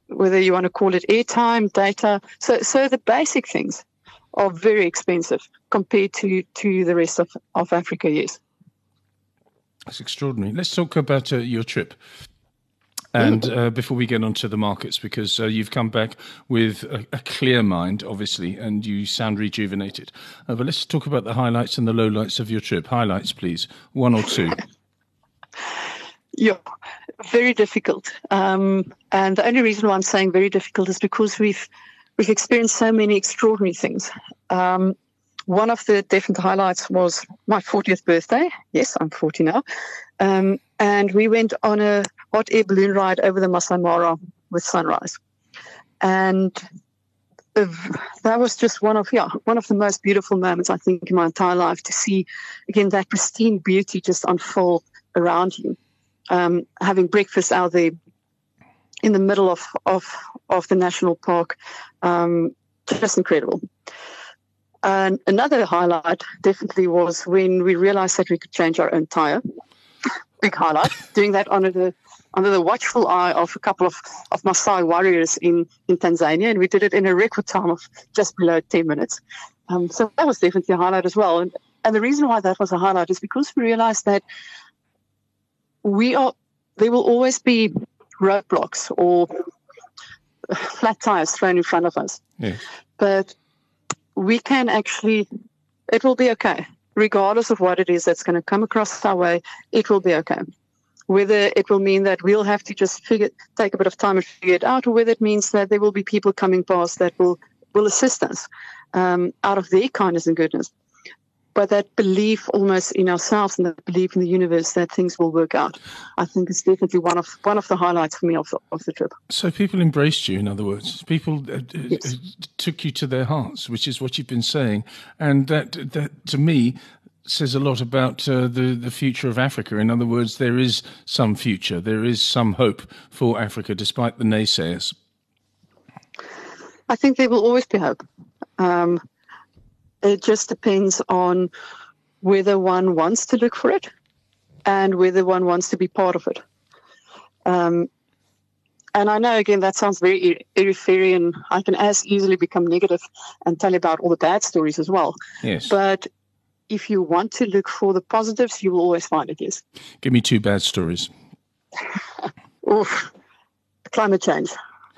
whether 0.07 0.39
you 0.39 0.53
want 0.53 0.65
to 0.65 0.69
call 0.69 0.93
it 0.93 1.05
airtime, 1.09 1.71
data. 1.71 2.21
So 2.39 2.59
so 2.61 2.87
the 2.87 2.97
basic 2.97 3.47
things 3.47 3.85
are 4.35 4.49
very 4.49 4.85
expensive 4.85 5.41
compared 5.69 6.13
to 6.13 6.43
to 6.43 6.85
the 6.85 6.95
rest 6.95 7.19
of 7.19 7.29
of 7.55 7.73
Africa. 7.73 8.09
Yes. 8.09 8.39
That's 9.85 9.99
extraordinary. 9.99 10.53
Let's 10.53 10.75
talk 10.75 10.95
about 10.95 11.33
uh, 11.33 11.37
your 11.37 11.63
trip. 11.63 11.95
And 13.13 13.49
uh, 13.49 13.69
before 13.69 13.97
we 13.97 14.05
get 14.05 14.23
onto 14.23 14.47
the 14.47 14.57
markets, 14.57 14.97
because 14.97 15.39
uh, 15.39 15.45
you've 15.45 15.71
come 15.71 15.89
back 15.89 16.15
with 16.47 16.83
a, 16.83 17.05
a, 17.11 17.19
clear 17.19 17.61
mind, 17.61 18.03
obviously, 18.03 18.55
and 18.57 18.85
you 18.85 19.05
sound 19.05 19.37
rejuvenated. 19.37 20.13
Uh, 20.47 20.55
but 20.55 20.65
let's 20.65 20.85
talk 20.85 21.05
about 21.07 21.25
the 21.25 21.33
highlights 21.33 21.77
and 21.77 21.85
the 21.87 21.93
lowlights 21.93 22.39
of 22.39 22.49
your 22.49 22.61
trip. 22.61 22.87
Highlights, 22.87 23.33
please. 23.33 23.67
One 23.91 24.15
or 24.15 24.23
two. 24.23 24.51
Yeah, 26.37 26.57
very 27.29 27.53
difficult. 27.53 28.11
Um, 28.29 28.93
and 29.11 29.35
the 29.35 29.45
only 29.45 29.61
reason 29.61 29.87
why 29.87 29.95
I'm 29.95 30.01
saying 30.01 30.31
very 30.31 30.49
difficult 30.49 30.87
is 30.87 30.97
because 30.97 31.37
we've 31.37 31.67
we've 32.17 32.29
experienced 32.29 32.77
so 32.77 32.91
many 32.91 33.17
extraordinary 33.17 33.73
things. 33.73 34.09
Um, 34.49 34.95
one 35.45 35.69
of 35.69 35.85
the 35.85 36.03
definite 36.03 36.39
highlights 36.39 36.89
was 36.89 37.25
my 37.47 37.59
40th 37.59 38.05
birthday. 38.05 38.49
Yes, 38.71 38.95
I'm 38.99 39.09
40 39.09 39.43
now. 39.43 39.63
Um, 40.19 40.59
and 40.79 41.11
we 41.11 41.27
went 41.27 41.53
on 41.63 41.81
a 41.81 42.03
hot 42.33 42.49
air 42.51 42.63
balloon 42.63 42.91
ride 42.91 43.19
over 43.19 43.39
the 43.39 43.49
Masai 43.49 43.77
Mara 43.77 44.17
with 44.49 44.63
sunrise. 44.63 45.17
And 46.01 46.57
that 47.53 48.39
was 48.39 48.55
just 48.55 48.81
one 48.81 48.95
of 48.95 49.09
yeah 49.11 49.27
one 49.43 49.57
of 49.57 49.67
the 49.67 49.75
most 49.75 50.01
beautiful 50.01 50.37
moments 50.37 50.69
I 50.69 50.77
think 50.77 51.09
in 51.09 51.15
my 51.15 51.25
entire 51.25 51.55
life 51.55 51.83
to 51.83 51.91
see 51.93 52.25
again 52.69 52.89
that 52.89 53.09
pristine 53.09 53.57
beauty 53.57 53.99
just 53.99 54.23
unfold 54.27 54.83
around 55.15 55.57
you. 55.57 55.77
Um, 56.29 56.65
having 56.79 57.07
breakfast 57.07 57.51
out 57.51 57.73
there 57.73 57.91
in 59.03 59.11
the 59.11 59.19
middle 59.19 59.49
of 59.49 59.65
of 59.85 60.05
of 60.49 60.67
the 60.69 60.75
national 60.75 61.15
park, 61.15 61.57
um, 62.01 62.55
just 62.87 63.17
incredible. 63.17 63.61
And 64.83 65.19
another 65.27 65.65
highlight 65.65 66.23
definitely 66.41 66.87
was 66.87 67.27
when 67.27 67.63
we 67.63 67.75
realized 67.75 68.17
that 68.17 68.29
we 68.29 68.37
could 68.37 68.51
change 68.51 68.79
our 68.79 68.93
own 68.93 69.07
tire. 69.07 69.41
Big 70.41 70.55
highlight. 70.55 70.91
Doing 71.13 71.33
that 71.33 71.51
under 71.51 71.69
the 71.69 71.93
under 72.33 72.49
the 72.49 72.61
watchful 72.61 73.07
eye 73.07 73.33
of 73.33 73.55
a 73.55 73.59
couple 73.59 73.85
of, 73.85 73.95
of 74.31 74.41
Maasai 74.43 74.85
warriors 74.85 75.37
in, 75.37 75.67
in 75.87 75.97
Tanzania, 75.97 76.49
and 76.49 76.59
we 76.59 76.67
did 76.67 76.83
it 76.83 76.93
in 76.93 77.05
a 77.05 77.15
record 77.15 77.45
time 77.45 77.69
of 77.69 77.81
just 78.13 78.37
below 78.37 78.61
10 78.61 78.87
minutes. 78.87 79.19
Um, 79.69 79.89
so 79.89 80.11
that 80.17 80.27
was 80.27 80.39
definitely 80.39 80.73
a 80.73 80.77
highlight 80.77 81.05
as 81.05 81.15
well. 81.15 81.39
And, 81.39 81.51
and 81.83 81.95
the 81.95 82.01
reason 82.01 82.27
why 82.27 82.39
that 82.39 82.59
was 82.59 82.71
a 82.71 82.77
highlight 82.77 83.09
is 83.09 83.19
because 83.19 83.51
we 83.55 83.63
realized 83.63 84.05
that 84.05 84.23
we 85.83 86.15
are 86.15 86.33
there 86.77 86.91
will 86.91 87.03
always 87.03 87.37
be 87.37 87.73
roadblocks 88.21 88.91
or 88.97 89.27
flat 90.55 90.99
tires 90.99 91.31
thrown 91.31 91.57
in 91.57 91.63
front 91.63 91.85
of 91.85 91.97
us. 91.97 92.21
But 92.97 93.35
we 94.15 94.39
can 94.39 94.69
actually, 94.69 95.27
it 95.91 96.03
will 96.03 96.15
be 96.15 96.31
okay. 96.31 96.65
Regardless 96.95 97.49
of 97.51 97.59
what 97.59 97.79
it 97.79 97.89
is 97.89 98.05
that's 98.05 98.23
going 98.23 98.35
to 98.35 98.41
come 98.41 98.63
across 98.63 99.05
our 99.05 99.15
way, 99.15 99.41
it 99.71 99.89
will 99.89 100.01
be 100.01 100.13
okay 100.15 100.41
whether 101.07 101.51
it 101.55 101.69
will 101.69 101.79
mean 101.79 102.03
that 102.03 102.23
we'll 102.23 102.43
have 102.43 102.63
to 102.63 102.73
just 102.73 103.05
figure, 103.05 103.29
take 103.57 103.73
a 103.73 103.77
bit 103.77 103.87
of 103.87 103.97
time 103.97 104.17
and 104.17 104.25
figure 104.25 104.55
it 104.55 104.63
out, 104.63 104.87
or 104.87 104.91
whether 104.91 105.11
it 105.11 105.21
means 105.21 105.51
that 105.51 105.69
there 105.69 105.79
will 105.79 105.91
be 105.91 106.03
people 106.03 106.33
coming 106.33 106.63
past 106.63 106.99
that 106.99 107.17
will, 107.19 107.39
will 107.73 107.85
assist 107.85 108.23
us 108.23 108.47
um, 108.93 109.33
out 109.43 109.57
of 109.57 109.69
their 109.69 109.89
kindness 109.89 110.27
and 110.27 110.35
goodness. 110.35 110.71
But 111.53 111.69
that 111.69 111.93
belief 111.97 112.47
almost 112.53 112.93
in 112.93 113.09
ourselves 113.09 113.57
and 113.57 113.65
that 113.65 113.83
belief 113.83 114.15
in 114.15 114.21
the 114.21 114.27
universe 114.27 114.71
that 114.73 114.89
things 114.89 115.19
will 115.19 115.33
work 115.33 115.53
out, 115.53 115.77
I 116.17 116.23
think 116.23 116.49
is 116.49 116.61
definitely 116.61 116.99
one 116.99 117.17
of 117.17 117.27
one 117.43 117.57
of 117.57 117.67
the 117.67 117.75
highlights 117.75 118.17
for 118.17 118.25
me 118.25 118.37
of 118.37 118.49
the, 118.49 118.59
of 118.71 118.85
the 118.85 118.93
trip. 118.93 119.11
So 119.29 119.51
people 119.51 119.81
embraced 119.81 120.29
you, 120.29 120.39
in 120.39 120.47
other 120.47 120.63
words, 120.63 121.03
people 121.03 121.43
uh, 121.51 121.57
uh 121.57 121.97
took 122.57 122.85
you 122.85 122.91
to 122.91 123.05
their 123.05 123.25
hearts, 123.25 123.69
which 123.69 123.85
is 123.85 123.99
what 123.99 124.17
you've 124.17 124.27
been 124.27 124.41
saying, 124.41 124.85
and 125.19 125.47
that 125.47 125.73
that 125.91 126.25
to 126.27 126.37
me 126.37 126.77
says 127.25 127.55
a 127.55 127.59
lot 127.59 127.81
about 127.81 128.27
uh, 128.27 128.47
the 128.47 128.75
the 128.75 128.91
future 128.91 129.29
of 129.29 129.37
Africa. 129.37 129.77
In 129.77 129.89
other 129.89 130.05
words, 130.05 130.37
there 130.37 130.57
is 130.57 130.83
some 131.05 131.35
future, 131.35 131.79
there 131.79 132.03
is 132.03 132.21
some 132.21 132.53
hope 132.53 132.81
for 133.09 133.39
Africa, 133.39 133.75
despite 133.75 134.17
the 134.17 134.23
naysayers. 134.23 134.93
I 136.89 136.95
think 136.95 137.17
there 137.17 137.29
will 137.29 137.45
always 137.45 137.65
be 137.65 137.77
hope. 137.77 138.05
Um, 138.57 138.99
it 140.03 140.21
just 140.23 140.49
depends 140.49 141.01
on 141.09 141.49
whether 142.19 142.59
one 142.59 142.95
wants 142.95 143.25
to 143.27 143.37
look 143.37 143.55
for 143.55 143.71
it 143.71 143.89
and 144.65 144.95
whether 144.95 145.23
one 145.23 145.45
wants 145.45 145.69
to 145.69 145.77
be 145.77 145.87
part 145.87 146.15
of 146.15 146.27
it. 146.27 146.41
Um, 147.45 147.89
and 148.93 149.09
I 149.09 149.19
know, 149.19 149.37
again, 149.37 149.61
that 149.61 149.75
sounds 149.75 149.99
very 149.99 150.45
airy 150.55 151.31
I 151.49 151.61
can 151.61 151.75
as 151.75 152.05
easily 152.05 152.35
become 152.35 152.67
negative 152.67 153.01
and 153.45 153.59
tell 153.59 153.71
you 153.71 153.77
about 153.77 153.99
all 154.01 154.09
the 154.09 154.17
bad 154.17 154.43
stories 154.43 154.79
as 154.79 154.89
well. 154.89 155.15
Yes. 155.43 155.69
But 155.69 156.07
if 156.71 156.89
you 156.89 157.01
want 157.01 157.31
to 157.33 157.45
look 157.45 157.67
for 157.67 157.93
the 157.93 158.01
positives, 158.01 158.63
you 158.63 158.71
will 158.71 158.79
always 158.79 159.05
find 159.05 159.29
it, 159.29 159.41
yes. 159.41 159.61
Give 159.99 160.13
me 160.13 160.21
two 160.21 160.39
bad 160.39 160.61
stories. 160.61 161.09
Oof. 162.71 163.11
Climate 163.91 164.21
change. 164.21 164.51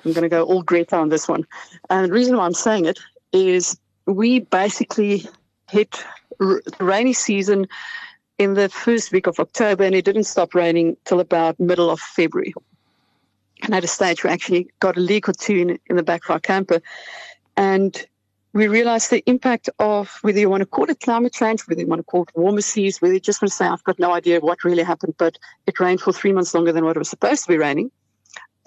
I'm 0.06 0.14
going 0.14 0.24
to 0.24 0.30
go 0.30 0.44
all 0.44 0.62
Greta 0.62 0.96
on 0.98 1.10
this 1.10 1.28
one. 1.28 1.46
And 1.90 2.10
the 2.10 2.14
reason 2.14 2.38
why 2.38 2.46
I'm 2.46 2.54
saying 2.54 2.86
it 2.86 3.00
is 3.32 3.78
we 4.06 4.40
basically 4.40 5.26
hit 5.70 6.04
r- 6.40 6.62
the 6.78 6.86
rainy 6.86 7.14
season 7.14 7.68
in 8.38 8.54
the 8.54 8.70
first 8.70 9.12
week 9.12 9.28
of 9.28 9.40
October, 9.40 9.84
and 9.84 9.96
it 9.96 10.06
didn't 10.06 10.26
stop 10.26 10.54
raining 10.54 10.98
till 11.06 11.20
about 11.20 11.60
middle 11.60 11.90
of 11.90 12.00
February. 12.00 12.54
And 13.64 13.74
at 13.74 13.84
a 13.84 13.88
stage, 13.88 14.24
we 14.24 14.30
actually 14.30 14.70
got 14.80 14.98
a 14.98 15.00
leak 15.00 15.30
or 15.30 15.34
two 15.34 15.56
in, 15.56 15.80
in 15.88 15.96
the 15.96 16.04
back 16.04 16.26
of 16.26 16.32
our 16.32 16.40
camper. 16.40 16.82
And 17.56 18.06
we 18.54 18.68
realized 18.68 19.10
the 19.10 19.24
impact 19.26 19.68
of 19.80 20.20
whether 20.22 20.39
you 20.39 20.50
want 20.50 20.62
to 20.62 20.68
call 20.68 20.89
it 20.89 21.00
climate 21.00 21.34
change, 21.34 21.62
whether 21.62 21.82
you 21.82 21.88
want 21.88 22.00
to 22.00 22.04
call 22.04 22.24
it 22.24 22.30
warmer 22.36 22.62
seas, 22.62 23.02
whether 23.02 23.16
you 23.16 23.20
just 23.20 23.42
want 23.42 23.52
to 23.52 23.56
say, 23.56 23.66
I've 23.66 23.84
got 23.84 23.98
no 23.98 24.13
idea 24.13 24.39
what 24.39 24.63
really 24.63 24.84
happened, 24.84 25.16
but 25.18 25.38
it 25.66 25.80
rained 25.80 26.02
for 26.02 26.13
three 26.13 26.32
months 26.32 26.54
longer 26.54 26.72
than 26.72 26.86
what 26.86 26.96
it 26.96 27.00
was 27.00 27.10
supposed 27.10 27.44
to 27.44 27.48
be 27.48 27.58
raining. 27.58 27.89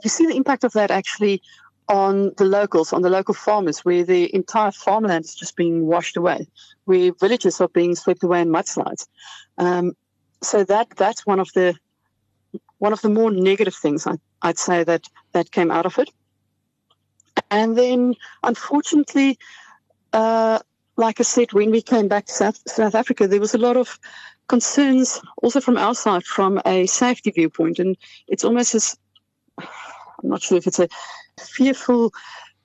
You 0.03 0.11
see 0.11 0.27
the 0.27 0.37
impact 0.37 0.65
of 0.65 0.73
that 0.73 0.91
actually 0.91 1.41
on 1.89 2.33
the 2.37 2.45
locals, 2.45 2.93
on 2.93 3.03
the 3.03 3.11
local 3.11 3.33
farmers, 3.33 3.85
where 3.85 4.03
the 4.03 4.35
entire 4.35 4.73
farmland 4.73 5.25
is 5.25 5.37
just 5.37 5.55
being 5.55 5.87
washed 5.87 6.17
away, 6.17 6.49
where 6.85 7.13
villages 7.21 7.61
are 7.61 7.69
being 7.69 7.95
swept 7.95 8.25
away 8.25 8.41
in 8.41 8.49
mudslides. 8.49 9.07
Um, 9.57 9.93
so 10.43 10.65
that 10.65 10.89
that's 10.97 11.25
one 11.25 11.39
of 11.39 11.49
the 11.55 11.75
one 12.79 12.93
of 12.93 13.01
the 13.03 13.09
more 13.09 13.31
negative 13.31 13.75
things 13.75 14.07
I, 14.07 14.17
I'd 14.43 14.59
say 14.59 14.83
that 14.83 15.07
that 15.33 15.53
came 15.53 15.71
out 15.71 15.87
of 15.87 15.97
it. 15.99 16.11
And 17.51 17.79
then, 17.79 18.15
unfortunately, 18.43 19.39
uh, 20.17 20.59
like 20.97 21.21
I 21.21 21.25
said, 21.25 21.53
when 21.53 21.71
we 21.71 21.83
came 21.83 22.09
back 22.09 22.25
to 22.27 22.33
South, 22.33 22.59
South 22.67 22.95
Africa, 22.95 23.29
there 23.29 23.41
was 23.41 23.55
a 23.55 23.59
lot 23.59 23.77
of 23.77 24.01
concerns 24.49 25.21
also 25.43 25.61
from 25.61 25.77
our 25.77 25.95
side 25.95 26.25
from 26.25 26.61
a 26.65 26.87
safety 26.87 27.31
viewpoint. 27.31 27.79
And 27.79 27.97
it's 28.27 28.45
almost 28.45 28.75
as, 28.75 28.97
I'm 29.59 30.31
not 30.31 30.41
sure 30.41 30.57
if 30.57 30.67
it's 30.67 30.79
a 30.79 30.89
fearful 31.39 32.15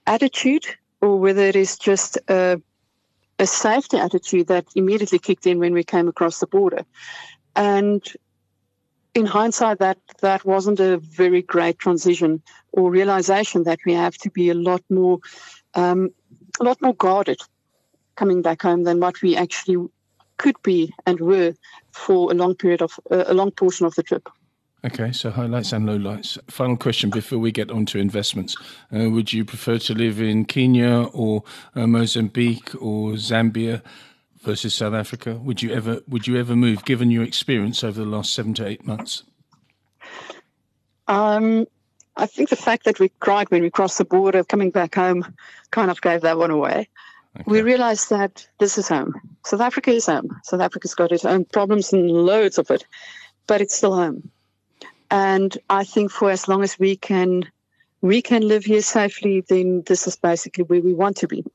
attitude 0.08 0.66
or 1.02 1.20
whether 1.20 1.42
it 1.42 1.58
is 1.58 1.78
just 1.78 2.18
a, 2.30 2.62
a 3.38 3.46
safety 3.46 3.98
attitude 3.98 4.48
that 4.48 4.66
immediately 4.76 5.20
kicked 5.20 5.46
in 5.46 5.60
when 5.60 5.74
we 5.74 5.84
came 5.84 6.08
across 6.08 6.40
the 6.40 6.48
border. 6.48 6.86
And 7.54 8.02
in 9.14 9.26
hindsight, 9.26 9.80
that 9.80 9.98
that 10.22 10.46
wasn't 10.46 10.80
a 10.80 11.00
very 11.00 11.42
great 11.42 11.80
transition 11.80 12.42
or 12.72 12.90
realization 12.90 13.64
that 13.64 13.80
we 13.86 13.92
have 13.92 14.16
to 14.20 14.30
be 14.30 14.50
a 14.50 14.54
lot 14.54 14.82
more 14.90 15.20
um, 15.74 16.12
a 16.60 16.64
lot 16.64 16.82
more 16.82 16.96
guarded 16.96 17.42
coming 18.16 18.42
back 18.42 18.62
home 18.62 18.84
than 18.84 19.00
what 19.00 19.22
we 19.22 19.36
actually 19.36 19.88
could 20.38 20.56
be 20.64 20.94
and 21.06 21.20
were 21.20 21.54
for 21.92 22.32
a 22.32 22.36
long 22.36 22.56
period 22.56 22.82
of 22.82 23.00
uh, 23.12 23.24
a 23.28 23.34
long 23.34 23.52
portion 23.52 23.86
of 23.86 23.96
the 23.96 24.04
trip. 24.04 24.28
Okay, 24.84 25.12
so 25.12 25.30
highlights 25.30 25.74
and 25.74 25.88
lowlights. 25.88 26.40
Final 26.50 26.76
question 26.76 27.12
before 27.12 27.38
we 27.38 27.52
get 27.52 27.70
on 27.70 27.86
to 27.86 28.00
investments. 28.00 28.56
Uh, 28.92 29.12
would 29.12 29.32
you 29.32 29.46
prefer 29.46 29.78
to 29.78 29.94
live 29.94 30.20
in 30.20 30.46
Kenya 30.46 31.08
or 31.14 31.44
uh, 31.76 31.86
Mozambique 31.86 32.74
or 32.82 33.12
Zambia 33.12 33.84
versus 34.42 34.74
South 34.74 34.96
Africa? 34.96 35.36
Would 35.36 35.62
you 35.62 35.72
ever 35.72 36.02
would 36.08 36.26
you 36.26 36.38
ever 36.38 36.56
move 36.56 36.84
given 36.84 37.12
your 37.12 37.24
experience 37.24 37.84
over 37.84 38.00
the 38.00 38.10
last 38.10 38.34
7 38.34 38.56
to 38.56 38.68
8 38.68 38.86
months? 38.86 39.24
Um 41.08 41.68
I 42.18 42.26
think 42.26 42.50
the 42.50 42.56
fact 42.56 42.86
that 42.86 43.00
we 43.00 43.10
cried 43.20 43.50
when 43.50 43.62
we 43.62 43.70
crossed 43.70 43.98
the 43.98 44.06
border 44.06 44.44
coming 44.44 44.70
back 44.70 44.96
home 44.96 45.34
kind 45.72 45.90
of 45.90 46.02
gave 46.02 46.22
that 46.22 46.38
one 46.38 46.52
away. 46.52 46.90
Okay. 47.36 47.44
We 47.46 47.62
realized 47.62 48.10
that 48.10 48.48
this 48.60 48.78
is 48.78 48.90
home. 48.90 49.14
South 49.46 49.62
Africa 49.62 49.92
is 49.92 50.06
home. 50.06 50.40
South 50.44 50.60
Africa's 50.60 50.94
got 50.94 51.12
its 51.12 51.26
own 51.26 51.46
problems 51.46 51.94
and 51.94 52.10
loads 52.10 52.58
of 52.58 52.70
it, 52.70 52.86
but 53.48 53.62
it's 53.62 53.76
still 53.76 53.96
home. 53.96 54.30
And 55.10 55.58
I 55.70 55.84
think 55.84 56.12
for 56.12 56.30
as 56.30 56.48
long 56.48 56.64
as 56.64 56.78
we 56.78 56.96
can 56.96 57.50
we 58.02 58.22
can 58.22 58.48
live 58.48 58.66
here 58.66 58.82
safely, 58.82 59.42
then 59.48 59.84
this 59.86 60.08
is 60.08 60.16
basically 60.16 60.64
where 60.64 60.82
we 60.82 60.94
want 60.94 61.18
to 61.18 61.28
be. 61.28 61.46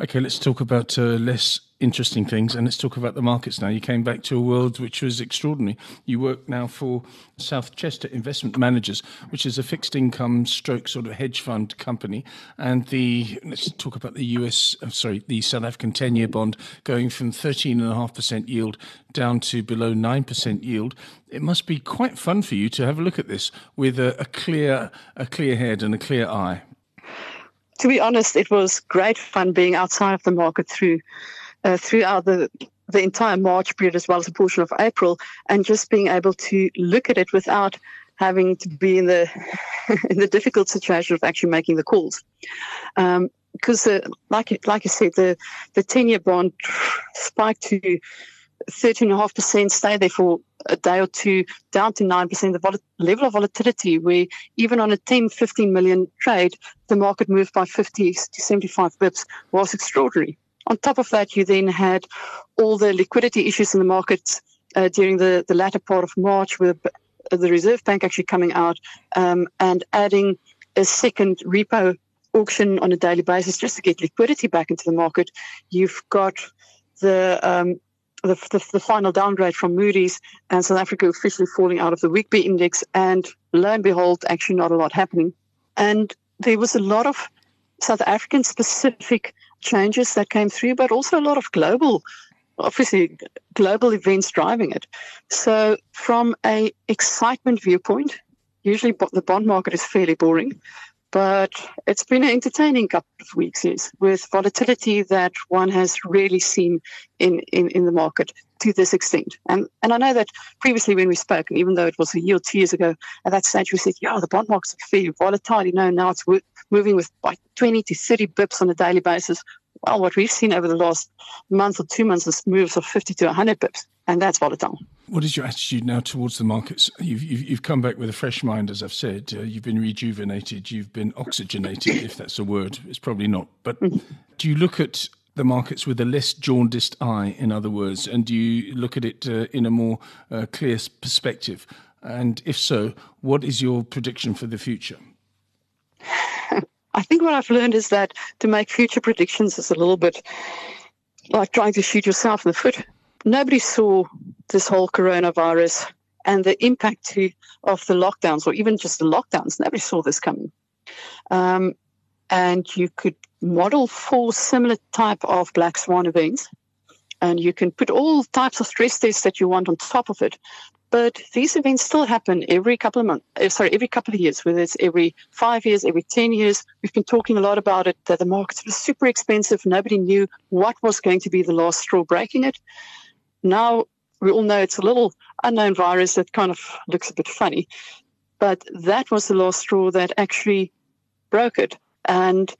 Okay, 0.00 0.18
let's 0.18 0.40
talk 0.40 0.60
about 0.60 0.98
uh, 0.98 1.02
less 1.02 1.60
interesting 1.78 2.24
things 2.24 2.56
and 2.56 2.66
let's 2.66 2.76
talk 2.76 2.96
about 2.96 3.14
the 3.14 3.22
markets 3.22 3.60
now. 3.60 3.68
You 3.68 3.80
came 3.80 4.02
back 4.02 4.24
to 4.24 4.36
a 4.36 4.40
world 4.40 4.80
which 4.80 5.02
was 5.02 5.20
extraordinary. 5.20 5.78
You 6.04 6.18
work 6.18 6.48
now 6.48 6.66
for 6.66 7.04
South 7.36 7.76
Chester 7.76 8.08
Investment 8.08 8.58
Managers, 8.58 9.04
which 9.30 9.46
is 9.46 9.56
a 9.56 9.62
fixed 9.62 9.94
income 9.94 10.46
stroke 10.46 10.88
sort 10.88 11.06
of 11.06 11.12
hedge 11.12 11.40
fund 11.40 11.78
company. 11.78 12.24
And 12.58 12.88
the 12.88 13.38
let's 13.44 13.70
talk 13.70 13.94
about 13.94 14.14
the 14.14 14.24
US, 14.38 14.74
uh, 14.82 14.88
sorry, 14.88 15.22
the 15.28 15.40
South 15.42 15.62
African 15.62 15.92
10 15.92 16.16
year 16.16 16.26
bond 16.26 16.56
going 16.82 17.08
from 17.08 17.30
13.5% 17.30 18.48
yield 18.48 18.76
down 19.12 19.38
to 19.40 19.62
below 19.62 19.94
9% 19.94 20.64
yield. 20.64 20.96
It 21.28 21.40
must 21.40 21.68
be 21.68 21.78
quite 21.78 22.18
fun 22.18 22.42
for 22.42 22.56
you 22.56 22.68
to 22.70 22.84
have 22.84 22.98
a 22.98 23.02
look 23.02 23.20
at 23.20 23.28
this 23.28 23.52
with 23.76 24.00
a, 24.00 24.20
a 24.20 24.24
clear, 24.24 24.90
a 25.14 25.26
clear 25.26 25.54
head 25.54 25.84
and 25.84 25.94
a 25.94 25.98
clear 25.98 26.26
eye 26.26 26.62
to 27.84 27.88
be 27.88 28.00
honest, 28.00 28.34
it 28.34 28.50
was 28.50 28.80
great 28.80 29.18
fun 29.18 29.52
being 29.52 29.74
outside 29.74 30.14
of 30.14 30.22
the 30.22 30.30
market 30.30 30.66
through 30.70 31.00
uh, 31.64 31.76
throughout 31.76 32.24
the 32.24 32.50
the 32.88 33.02
entire 33.02 33.36
March 33.36 33.76
period 33.76 33.94
as 33.94 34.08
well 34.08 34.18
as 34.18 34.26
a 34.26 34.32
portion 34.32 34.62
of 34.62 34.72
April, 34.80 35.18
and 35.50 35.66
just 35.66 35.90
being 35.90 36.06
able 36.08 36.32
to 36.32 36.70
look 36.78 37.10
at 37.10 37.18
it 37.18 37.30
without 37.34 37.76
having 38.14 38.56
to 38.56 38.70
be 38.70 38.96
in 38.96 39.04
the 39.04 39.28
in 40.08 40.18
the 40.18 40.26
difficult 40.26 40.70
situation 40.70 41.14
of 41.14 41.22
actually 41.22 41.50
making 41.50 41.76
the 41.76 41.84
calls. 41.84 42.24
Um, 42.96 43.28
because 43.52 43.86
like 44.30 44.66
like 44.66 44.86
I 44.86 44.88
said, 44.88 45.12
the 45.16 45.36
the 45.74 45.82
ten 45.82 46.08
year 46.08 46.20
bond 46.20 46.54
spiked 47.12 47.64
to 47.64 47.98
thirteen 48.70 49.10
and 49.10 49.18
a 49.18 49.20
half 49.20 49.34
percent, 49.34 49.72
stay 49.72 49.96
there 49.96 50.08
for 50.08 50.40
a 50.66 50.76
day 50.76 51.00
or 51.00 51.06
two, 51.06 51.44
down 51.72 51.92
to 51.94 52.04
nine 52.04 52.28
percent. 52.28 52.52
The 52.52 52.58
vol- 52.58 52.78
level 52.98 53.26
of 53.26 53.32
volatility, 53.32 53.98
where 53.98 54.26
even 54.56 54.80
on 54.80 54.90
a 54.90 54.96
10, 54.96 55.28
15 55.28 55.72
million 55.72 56.10
trade, 56.20 56.54
the 56.88 56.96
market 56.96 57.28
moved 57.28 57.52
by 57.52 57.64
50 57.64 58.12
to 58.12 58.42
75 58.42 58.98
bips, 58.98 59.26
was 59.52 59.74
extraordinary. 59.74 60.38
On 60.66 60.78
top 60.78 60.98
of 60.98 61.10
that, 61.10 61.36
you 61.36 61.44
then 61.44 61.68
had 61.68 62.06
all 62.56 62.78
the 62.78 62.94
liquidity 62.94 63.46
issues 63.46 63.74
in 63.74 63.80
the 63.80 63.84
markets 63.84 64.40
uh, 64.76 64.88
during 64.88 65.18
the, 65.18 65.44
the 65.46 65.54
latter 65.54 65.78
part 65.78 66.04
of 66.04 66.12
March, 66.16 66.58
with 66.58 66.78
the 67.30 67.50
Reserve 67.50 67.84
Bank 67.84 68.04
actually 68.04 68.24
coming 68.24 68.52
out 68.52 68.78
um, 69.16 69.46
and 69.60 69.84
adding 69.92 70.38
a 70.76 70.84
second 70.84 71.38
repo 71.44 71.96
auction 72.32 72.78
on 72.80 72.92
a 72.92 72.96
daily 72.96 73.22
basis 73.22 73.58
just 73.58 73.76
to 73.76 73.82
get 73.82 74.00
liquidity 74.00 74.48
back 74.48 74.70
into 74.70 74.84
the 74.84 74.92
market. 74.92 75.30
You've 75.70 76.02
got 76.10 76.34
the 77.00 77.38
um, 77.42 77.80
the, 78.24 78.34
the, 78.50 78.66
the, 78.72 78.80
final 78.80 79.12
downgrade 79.12 79.54
from 79.54 79.74
Moody's 79.74 80.20
and 80.50 80.64
South 80.64 80.78
Africa 80.78 81.08
officially 81.08 81.46
falling 81.56 81.78
out 81.78 81.92
of 81.92 82.00
the 82.00 82.08
WGBI 82.08 82.44
index, 82.44 82.82
and 82.94 83.26
lo 83.52 83.70
and 83.70 83.82
behold, 83.82 84.24
actually 84.28 84.56
not 84.56 84.72
a 84.72 84.76
lot 84.76 84.92
happening. 84.92 85.32
And 85.76 86.14
there 86.40 86.58
was 86.58 86.74
a 86.74 86.80
lot 86.80 87.06
of 87.06 87.28
South 87.80 88.00
African 88.06 88.44
specific 88.44 89.34
changes 89.60 90.14
that 90.14 90.30
came 90.30 90.48
through, 90.48 90.74
but 90.74 90.90
also 90.90 91.18
a 91.18 91.20
lot 91.20 91.36
of 91.36 91.50
global, 91.52 92.02
obviously 92.58 93.18
global 93.54 93.92
events 93.92 94.30
driving 94.30 94.70
it. 94.72 94.86
So 95.30 95.76
from 95.92 96.34
a 96.46 96.72
excitement 96.88 97.62
viewpoint, 97.62 98.18
usually 98.62 98.94
the 99.12 99.22
bond 99.22 99.46
market 99.46 99.74
is 99.74 99.84
fairly 99.84 100.14
boring. 100.14 100.60
But 101.14 101.52
it's 101.86 102.02
been 102.02 102.24
an 102.24 102.30
entertaining 102.30 102.88
couple 102.88 103.08
of 103.20 103.28
weeks, 103.36 103.64
yes, 103.64 103.92
with 104.00 104.26
volatility 104.32 105.02
that 105.04 105.32
one 105.46 105.68
has 105.68 105.96
really 106.04 106.40
seen 106.40 106.80
in, 107.20 107.38
in, 107.52 107.68
in 107.68 107.86
the 107.86 107.92
market 107.92 108.32
to 108.62 108.72
this 108.72 108.92
extent. 108.92 109.38
And 109.48 109.68
and 109.84 109.92
I 109.92 109.98
know 109.98 110.12
that 110.12 110.26
previously 110.60 110.96
when 110.96 111.06
we 111.06 111.14
spoke, 111.14 111.50
and 111.50 111.58
even 111.60 111.74
though 111.74 111.86
it 111.86 111.94
was 112.00 112.16
a 112.16 112.20
year 112.20 112.34
or 112.34 112.40
two 112.40 112.58
years 112.58 112.72
ago, 112.72 112.96
at 113.24 113.30
that 113.30 113.44
stage 113.44 113.70
we 113.70 113.78
said, 113.78 113.94
yeah, 114.00 114.18
the 114.18 114.26
bond 114.26 114.48
market's 114.48 114.74
fairly 114.90 115.10
volatile. 115.16 115.64
You 115.64 115.72
know, 115.72 115.88
now 115.88 116.10
it's 116.10 116.24
moving 116.72 116.96
with 116.96 117.08
like 117.22 117.38
20 117.54 117.84
to 117.84 117.94
30 117.94 118.26
bips 118.26 118.60
on 118.60 118.68
a 118.68 118.74
daily 118.74 118.98
basis. 118.98 119.40
Well, 119.86 120.00
what 120.00 120.16
we've 120.16 120.28
seen 120.28 120.52
over 120.52 120.66
the 120.66 120.74
last 120.74 121.12
month 121.48 121.78
or 121.78 121.84
two 121.84 122.04
months 122.04 122.26
is 122.26 122.44
moves 122.44 122.76
of 122.76 122.84
50 122.84 123.14
to 123.14 123.26
100 123.26 123.60
bips, 123.60 123.86
and 124.08 124.20
that's 124.20 124.40
volatile. 124.40 124.80
What 125.06 125.22
is 125.22 125.36
your 125.36 125.44
attitude 125.44 125.84
now 125.84 126.00
towards 126.00 126.38
the 126.38 126.44
markets? 126.44 126.90
You've, 126.98 127.22
you've, 127.22 127.42
you've 127.42 127.62
come 127.62 127.82
back 127.82 127.98
with 127.98 128.08
a 128.08 128.12
fresh 128.14 128.42
mind, 128.42 128.70
as 128.70 128.82
I've 128.82 128.92
said. 128.92 129.32
Uh, 129.36 129.42
you've 129.42 129.62
been 129.62 129.80
rejuvenated, 129.80 130.70
you've 130.70 130.92
been 130.92 131.12
oxygenated, 131.16 132.02
if 132.02 132.16
that's 132.16 132.38
a 132.38 132.44
word. 132.44 132.78
It's 132.88 132.98
probably 132.98 133.28
not. 133.28 133.46
But 133.64 133.80
mm-hmm. 133.80 133.98
do 134.38 134.48
you 134.48 134.54
look 134.54 134.80
at 134.80 135.08
the 135.34 135.44
markets 135.44 135.86
with 135.86 136.00
a 136.00 136.04
less 136.04 136.32
jaundiced 136.32 136.96
eye, 137.02 137.36
in 137.38 137.52
other 137.52 137.68
words, 137.68 138.06
and 138.06 138.24
do 138.24 138.34
you 138.34 138.74
look 138.74 138.96
at 138.96 139.04
it 139.04 139.28
uh, 139.28 139.46
in 139.52 139.66
a 139.66 139.70
more 139.70 139.98
uh, 140.30 140.46
clear 140.52 140.78
perspective? 141.02 141.66
And 142.02 142.40
if 142.46 142.56
so, 142.56 142.94
what 143.20 143.44
is 143.44 143.60
your 143.60 143.82
prediction 143.84 144.34
for 144.34 144.46
the 144.46 144.58
future? 144.58 144.98
I 146.94 147.02
think 147.02 147.22
what 147.22 147.34
I've 147.34 147.50
learned 147.50 147.74
is 147.74 147.88
that 147.88 148.14
to 148.38 148.48
make 148.48 148.70
future 148.70 149.00
predictions 149.00 149.58
is 149.58 149.70
a 149.70 149.74
little 149.74 149.96
bit 149.96 150.22
like 151.30 151.52
trying 151.52 151.72
to 151.72 151.82
shoot 151.82 152.06
yourself 152.06 152.46
in 152.46 152.50
the 152.50 152.54
foot. 152.54 152.84
Nobody 153.24 153.58
saw 153.58 154.04
this 154.48 154.68
whole 154.68 154.88
coronavirus 154.88 155.90
and 156.26 156.44
the 156.44 156.62
impact 156.64 157.18
of 157.62 157.86
the 157.86 157.94
lockdowns, 157.94 158.46
or 158.46 158.52
even 158.54 158.76
just 158.76 158.98
the 158.98 159.04
lockdowns. 159.04 159.58
Nobody 159.60 159.78
saw 159.78 160.02
this 160.02 160.20
coming. 160.20 160.52
Um, 161.30 161.74
and 162.30 162.66
you 162.76 162.88
could 162.96 163.14
model 163.40 163.86
four 163.86 164.32
similar 164.32 164.76
type 164.92 165.24
of 165.24 165.52
black 165.52 165.78
swan 165.78 166.06
events, 166.06 166.48
and 167.20 167.40
you 167.40 167.52
can 167.52 167.70
put 167.70 167.90
all 167.90 168.24
types 168.24 168.60
of 168.60 168.66
stress 168.66 168.98
tests 168.98 169.22
that 169.22 169.40
you 169.40 169.48
want 169.48 169.68
on 169.68 169.76
top 169.76 170.10
of 170.10 170.20
it. 170.22 170.38
But 170.90 171.20
these 171.32 171.56
events 171.56 171.82
still 171.82 172.04
happen 172.04 172.44
every 172.48 172.76
couple 172.76 173.00
of 173.00 173.06
months. 173.06 173.26
Uh, 173.40 173.48
sorry, 173.48 173.72
every 173.72 173.88
couple 173.88 174.14
of 174.14 174.20
years, 174.20 174.44
whether 174.44 174.60
it's 174.60 174.76
every 174.78 175.14
five 175.30 175.66
years, 175.66 175.84
every 175.84 176.04
ten 176.04 176.32
years. 176.32 176.62
We've 176.82 176.92
been 176.92 177.04
talking 177.04 177.36
a 177.36 177.40
lot 177.40 177.58
about 177.58 177.86
it. 177.86 177.96
That 178.06 178.20
the 178.20 178.26
markets 178.26 178.64
were 178.64 178.72
super 178.72 179.06
expensive. 179.06 179.66
Nobody 179.66 179.98
knew 179.98 180.28
what 180.50 180.76
was 180.82 181.00
going 181.00 181.20
to 181.20 181.30
be 181.30 181.42
the 181.42 181.52
last 181.52 181.80
straw 181.80 182.04
breaking 182.04 182.44
it. 182.44 182.58
Now 183.44 183.84
we 184.20 184.30
all 184.30 184.42
know 184.42 184.58
it's 184.58 184.78
a 184.78 184.82
little 184.82 185.12
unknown 185.44 185.74
virus 185.74 186.14
that 186.14 186.32
kind 186.32 186.50
of 186.50 186.58
looks 186.88 187.10
a 187.10 187.14
bit 187.14 187.28
funny, 187.28 187.68
but 188.38 188.64
that 188.72 189.10
was 189.10 189.28
the 189.28 189.34
last 189.34 189.60
straw 189.60 189.90
that 189.90 190.12
actually 190.16 190.72
broke 191.30 191.58
it. 191.58 191.76
And 192.06 192.52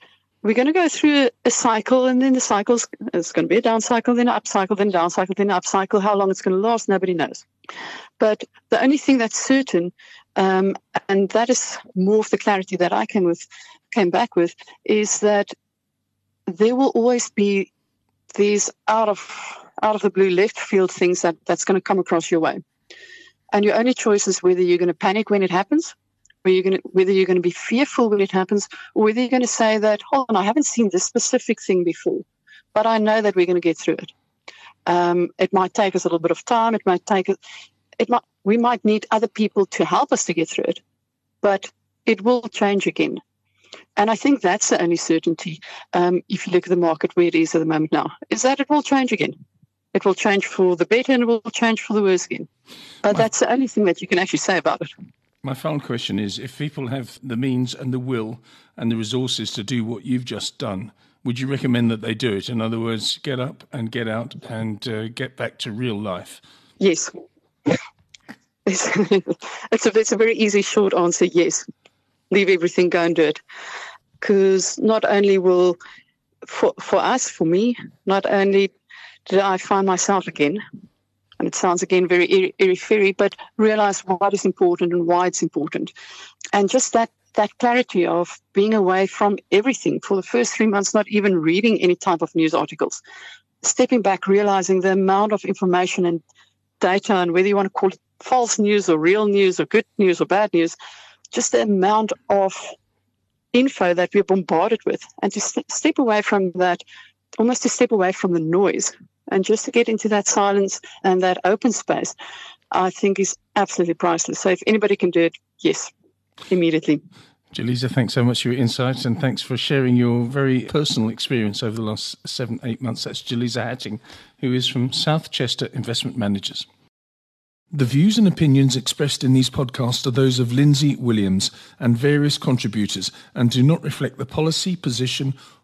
we're 0.43 0.55
going 0.55 0.67
to 0.67 0.73
go 0.73 0.89
through 0.89 1.31
a 1.47 1.51
cycle, 1.51 2.05
and 2.07 2.21
then 2.21 2.35
the 2.35 2.41
cycle's 2.41 2.87
it's 3.15 3.33
going 3.33 3.47
to 3.47 3.49
be 3.49 3.57
a 3.57 3.63
down 3.63 3.81
cycle, 3.81 4.15
then 4.15 4.29
an 4.29 4.35
up 4.35 4.47
cycle, 4.47 4.77
then 4.77 4.91
down 4.91 5.09
cycle, 5.09 5.35
then 5.35 5.51
up 5.51 5.65
cycle. 5.65 6.01
How 6.01 6.15
long 6.15 6.31
it's 6.31 6.43
going 6.43 6.55
to 6.55 6.61
last, 6.61 6.87
nobody 6.87 7.15
knows. 7.15 7.47
But 8.19 8.45
the 8.69 8.83
only 8.83 8.99
thing 8.99 9.17
that's 9.17 9.39
certain, 9.39 9.91
um, 10.37 10.77
and 11.09 11.31
that 11.31 11.49
is 11.49 11.79
more 11.95 12.19
of 12.19 12.29
the 12.29 12.37
clarity 12.37 12.77
that 12.77 12.93
I 12.93 13.07
came 13.07 13.25
with, 13.25 13.49
came 13.95 14.11
back 14.11 14.37
with, 14.37 14.55
is 14.85 15.21
that 15.21 15.49
there 16.47 16.77
will 16.77 16.91
always 16.91 17.31
be 17.31 17.73
these 18.35 18.71
out 18.87 19.09
of 19.09 19.64
out 19.85 19.95
of 19.95 20.03
the 20.03 20.11
blue 20.11 20.31
left 20.31 20.59
field 20.59 20.91
things 20.91 21.23
that 21.23 21.37
that's 21.47 21.65
going 21.65 21.77
to 21.77 21.81
come 21.81 22.01
across 22.01 22.31
your 22.31 22.41
way, 22.41 22.61
and 23.53 23.65
your 23.65 23.77
only 23.77 23.95
choice 23.95 24.27
is 24.27 24.43
whether 24.43 24.63
you're 24.63 24.79
going 24.79 24.89
to 24.89 24.95
panic 24.95 25.31
when 25.31 25.45
it 25.45 25.51
happens 25.51 25.95
whether 26.45 26.55
you're 26.55 26.63
going 26.63 26.77
to, 26.77 26.83
whether 26.85 27.13
you're 27.13 27.27
going 27.27 27.37
to 27.37 27.41
be 27.43 27.51
fearful 27.51 28.11
when 28.11 28.21
it 28.21 28.31
happens, 28.31 28.69
or 28.95 29.05
whether 29.05 29.21
you're 29.21 29.31
going 29.31 29.43
to 29.43 29.49
say 29.49 29.79
that, 29.79 30.03
hold 30.11 30.27
on, 30.29 30.37
I 30.37 30.43
haven't 30.43 30.67
seen 30.67 30.91
this 30.93 31.05
specific 31.05 31.61
thing 31.61 31.85
before, 31.85 32.21
but 32.75 32.87
I 32.87 32.99
know 32.99 33.23
that 33.23 33.35
we're 33.35 33.47
going 33.47 33.57
to 33.57 33.61
get 33.61 33.79
through 33.79 33.95
it. 33.95 34.13
Um, 34.87 35.31
it 35.39 35.55
might 35.55 35.73
take 35.73 35.97
us 35.97 36.05
a 36.05 36.09
little 36.09 36.19
bit 36.19 36.31
of 36.31 36.45
time. 36.45 36.75
It 36.75 36.83
might 36.85 37.07
take 37.07 37.31
it 37.99 38.09
might 38.11 38.23
we 38.45 38.59
might 38.59 38.85
need 38.85 39.07
other 39.11 39.29
people 39.29 39.65
to 39.67 39.85
help 39.87 40.13
us 40.13 40.27
to 40.27 40.35
get 40.35 40.51
through 40.51 40.67
it, 40.69 40.81
but 41.41 41.73
it 42.05 42.21
will 42.21 42.43
change 42.43 42.87
again. 42.87 43.19
And 43.97 44.11
I 44.11 44.17
think 44.17 44.43
that's 44.43 44.69
the 44.69 44.83
only 44.83 44.97
certainty. 44.97 45.61
Um, 45.95 46.21
if 46.29 46.47
you 46.47 46.53
look 46.53 46.67
at 46.67 46.71
the 46.71 46.77
market 46.77 47.17
where 47.17 47.27
it 47.27 47.35
is 47.35 47.55
at 47.55 47.61
the 47.61 47.65
moment 47.65 47.93
now, 47.93 48.11
is 48.29 48.43
that 48.43 48.61
it 48.61 48.69
will 48.69 48.83
change 48.83 49.13
again. 49.13 49.33
It 49.95 50.05
will 50.05 50.15
change 50.15 50.47
for 50.47 50.77
the 50.77 50.85
better 50.85 51.13
and 51.13 51.23
it 51.23 51.27
will 51.27 51.41
change 51.53 51.81
for 51.81 51.95
the 51.95 52.03
worse 52.03 52.27
again. 52.27 52.49
But 53.03 53.17
that's 53.17 53.39
the 53.39 53.51
only 53.51 53.69
thing 53.69 53.85
that 53.85 54.03
you 54.03 54.09
can 54.09 54.19
actually 54.19 54.41
say 54.41 54.59
about 54.59 54.83
it. 54.83 54.91
My 55.43 55.55
final 55.55 55.79
question 55.79 56.19
is 56.19 56.39
if 56.39 56.59
people 56.59 56.89
have 56.89 57.21
the 57.23 57.37
means 57.37 57.75
and 57.75 57.93
the 57.93 57.99
will 57.99 58.41
and 58.77 58.91
the 58.91 58.97
resources 58.97 59.53
to 59.53 59.63
do 59.63 59.85
what 59.85 60.05
you've 60.05 60.25
just 60.25 60.59
done, 60.59 60.91
would 61.23 61.39
you 61.39 61.47
recommend 61.47 61.91
that 61.91 62.01
they 62.01 62.15
do 62.15 62.35
it? 62.35 62.49
In 62.49 62.61
other 62.61 62.81
words, 62.81 63.19
get 63.19 63.39
up 63.39 63.65
and 63.73 63.91
get 63.91 64.09
out 64.09 64.35
and 64.49 64.87
uh, 64.89 65.09
get 65.09 65.37
back 65.37 65.59
to 65.61 65.73
real 65.73 66.01
life? 66.01 66.41
Yes. 66.79 67.11
It's, 68.67 68.89
it's, 68.97 69.85
a, 69.85 69.99
it's 69.99 70.13
a 70.13 70.17
very 70.17 70.35
easy, 70.35 70.63
short 70.63 70.95
answer 70.95 71.27
yes. 71.27 71.67
Leave 72.31 72.49
everything, 72.49 72.89
go 72.89 73.03
and 73.03 73.15
do 73.15 73.21
it. 73.21 73.43
Because 74.19 74.79
not 74.79 75.05
only 75.05 75.37
will, 75.37 75.77
for, 76.47 76.73
for 76.81 76.97
us, 76.97 77.29
for 77.29 77.45
me, 77.45 77.77
not 78.07 78.25
only 78.25 78.73
did 79.27 79.41
I 79.41 79.57
find 79.57 79.87
myself 79.87 80.27
again, 80.27 80.59
and 81.39 81.49
it 81.49 81.55
sounds 81.55 81.83
again 81.83 82.09
very 82.09 82.55
airy 82.59 82.77
fairy, 82.77 83.13
but 83.13 83.35
realize 83.57 84.01
what 84.01 84.35
is 84.35 84.45
important 84.45 84.93
and 84.93 85.07
why 85.07 85.27
it's 85.27 85.43
important. 85.43 85.93
And 86.53 86.69
just 86.69 86.93
that 86.93 87.11
that 87.35 87.59
clarity 87.59 88.07
of 88.07 88.41
being 88.53 88.75
away 88.75 89.07
from 89.07 89.39
everything 89.51 90.01
for 90.01 90.17
the 90.17 90.23
first 90.23 90.55
three 90.55 90.69
months, 90.69 90.95
not 90.95 91.09
even 91.09 91.37
reading 91.37 91.81
any 91.81 91.97
type 91.97 92.23
of 92.23 92.35
news 92.35 92.55
articles, 92.55 93.03
stepping 93.63 94.03
back, 94.03 94.29
realizing 94.29 94.81
the 94.81 94.93
amount 94.93 95.33
of 95.33 95.45
information 95.45 96.07
and 96.07 96.23
data, 96.81 97.15
and 97.15 97.33
whether 97.33 97.49
you 97.49 97.57
want 97.57 97.67
to 97.67 97.71
call 97.71 97.89
it 97.89 97.99
false 98.21 98.59
news 98.59 98.89
or 98.89 98.99
real 98.99 99.27
news 99.27 99.59
or 99.59 99.67
good 99.67 99.87
news 99.99 100.21
or 100.21 100.27
bad 100.27 100.53
news, 100.53 100.77
just 101.33 101.51
the 101.51 101.63
amount 101.63 102.13
of 102.31 102.55
info 103.53 103.95
that 103.95 104.11
we're 104.15 104.23
bombarded 104.23 104.81
with, 104.87 105.03
and 105.23 105.33
to 105.33 105.41
st- 105.41 105.71
step 105.71 105.99
away 105.99 106.23
from 106.23 106.53
that, 106.53 106.83
almost 107.39 107.63
to 107.63 107.69
step 107.69 107.91
away 107.91 108.13
from 108.13 108.33
the 108.33 108.41
noise 108.41 108.93
and 109.31 109.45
just 109.45 109.65
to 109.65 109.71
get 109.71 109.89
into 109.89 110.09
that 110.09 110.27
silence 110.27 110.81
and 111.03 111.23
that 111.23 111.39
open 111.45 111.73
space, 111.73 112.15
I 112.73 112.91
think 112.91 113.19
is 113.19 113.37
absolutely 113.57 113.95
priceless. 113.95 114.41
So 114.41 114.51
if 114.51 114.63
anybody 114.67 114.97
can 114.97 115.11
do 115.11 115.21
it, 115.21 115.37
yes, 115.61 115.91
immediately. 116.51 117.01
Jaliza, 117.55 117.89
thanks 117.89 118.15
so 118.15 118.25
much 118.25 118.43
for 118.43 118.49
your 118.49 118.61
insights 118.61 119.05
and 119.05 119.21
thanks 119.21 119.41
for 119.41 119.57
sharing 119.57 119.95
your 119.95 120.25
very 120.25 120.63
personal 120.63 121.09
experience 121.09 121.63
over 121.63 121.77
the 121.77 121.83
last 121.83 122.17
seven, 122.27 122.59
eight 122.65 122.83
months. 122.83 123.05
That's 123.05 123.23
Jaliza 123.23 123.65
Hattingh, 123.65 124.01
who 124.39 124.53
is 124.53 124.67
from 124.67 124.93
South 124.93 125.31
Chester 125.31 125.67
Investment 125.67 126.17
Managers. 126.17 126.67
The 127.71 127.85
views 127.85 128.19
and 128.19 128.27
opinions 128.29 128.77
expressed 128.77 129.23
in 129.25 129.33
these 129.35 129.51
podcasts 129.51 130.07
are 130.07 130.11
those 130.11 130.39
of 130.39 130.53
Lindsay 130.53 130.97
Williams 130.97 131.51
and 131.79 131.97
various 131.97 132.39
contributors 132.39 133.13
and 133.35 133.51
do 133.51 133.63
not 133.63 133.83
reflect 133.83 134.19
the 134.19 134.27
policy, 134.27 134.77
position, 134.77 135.35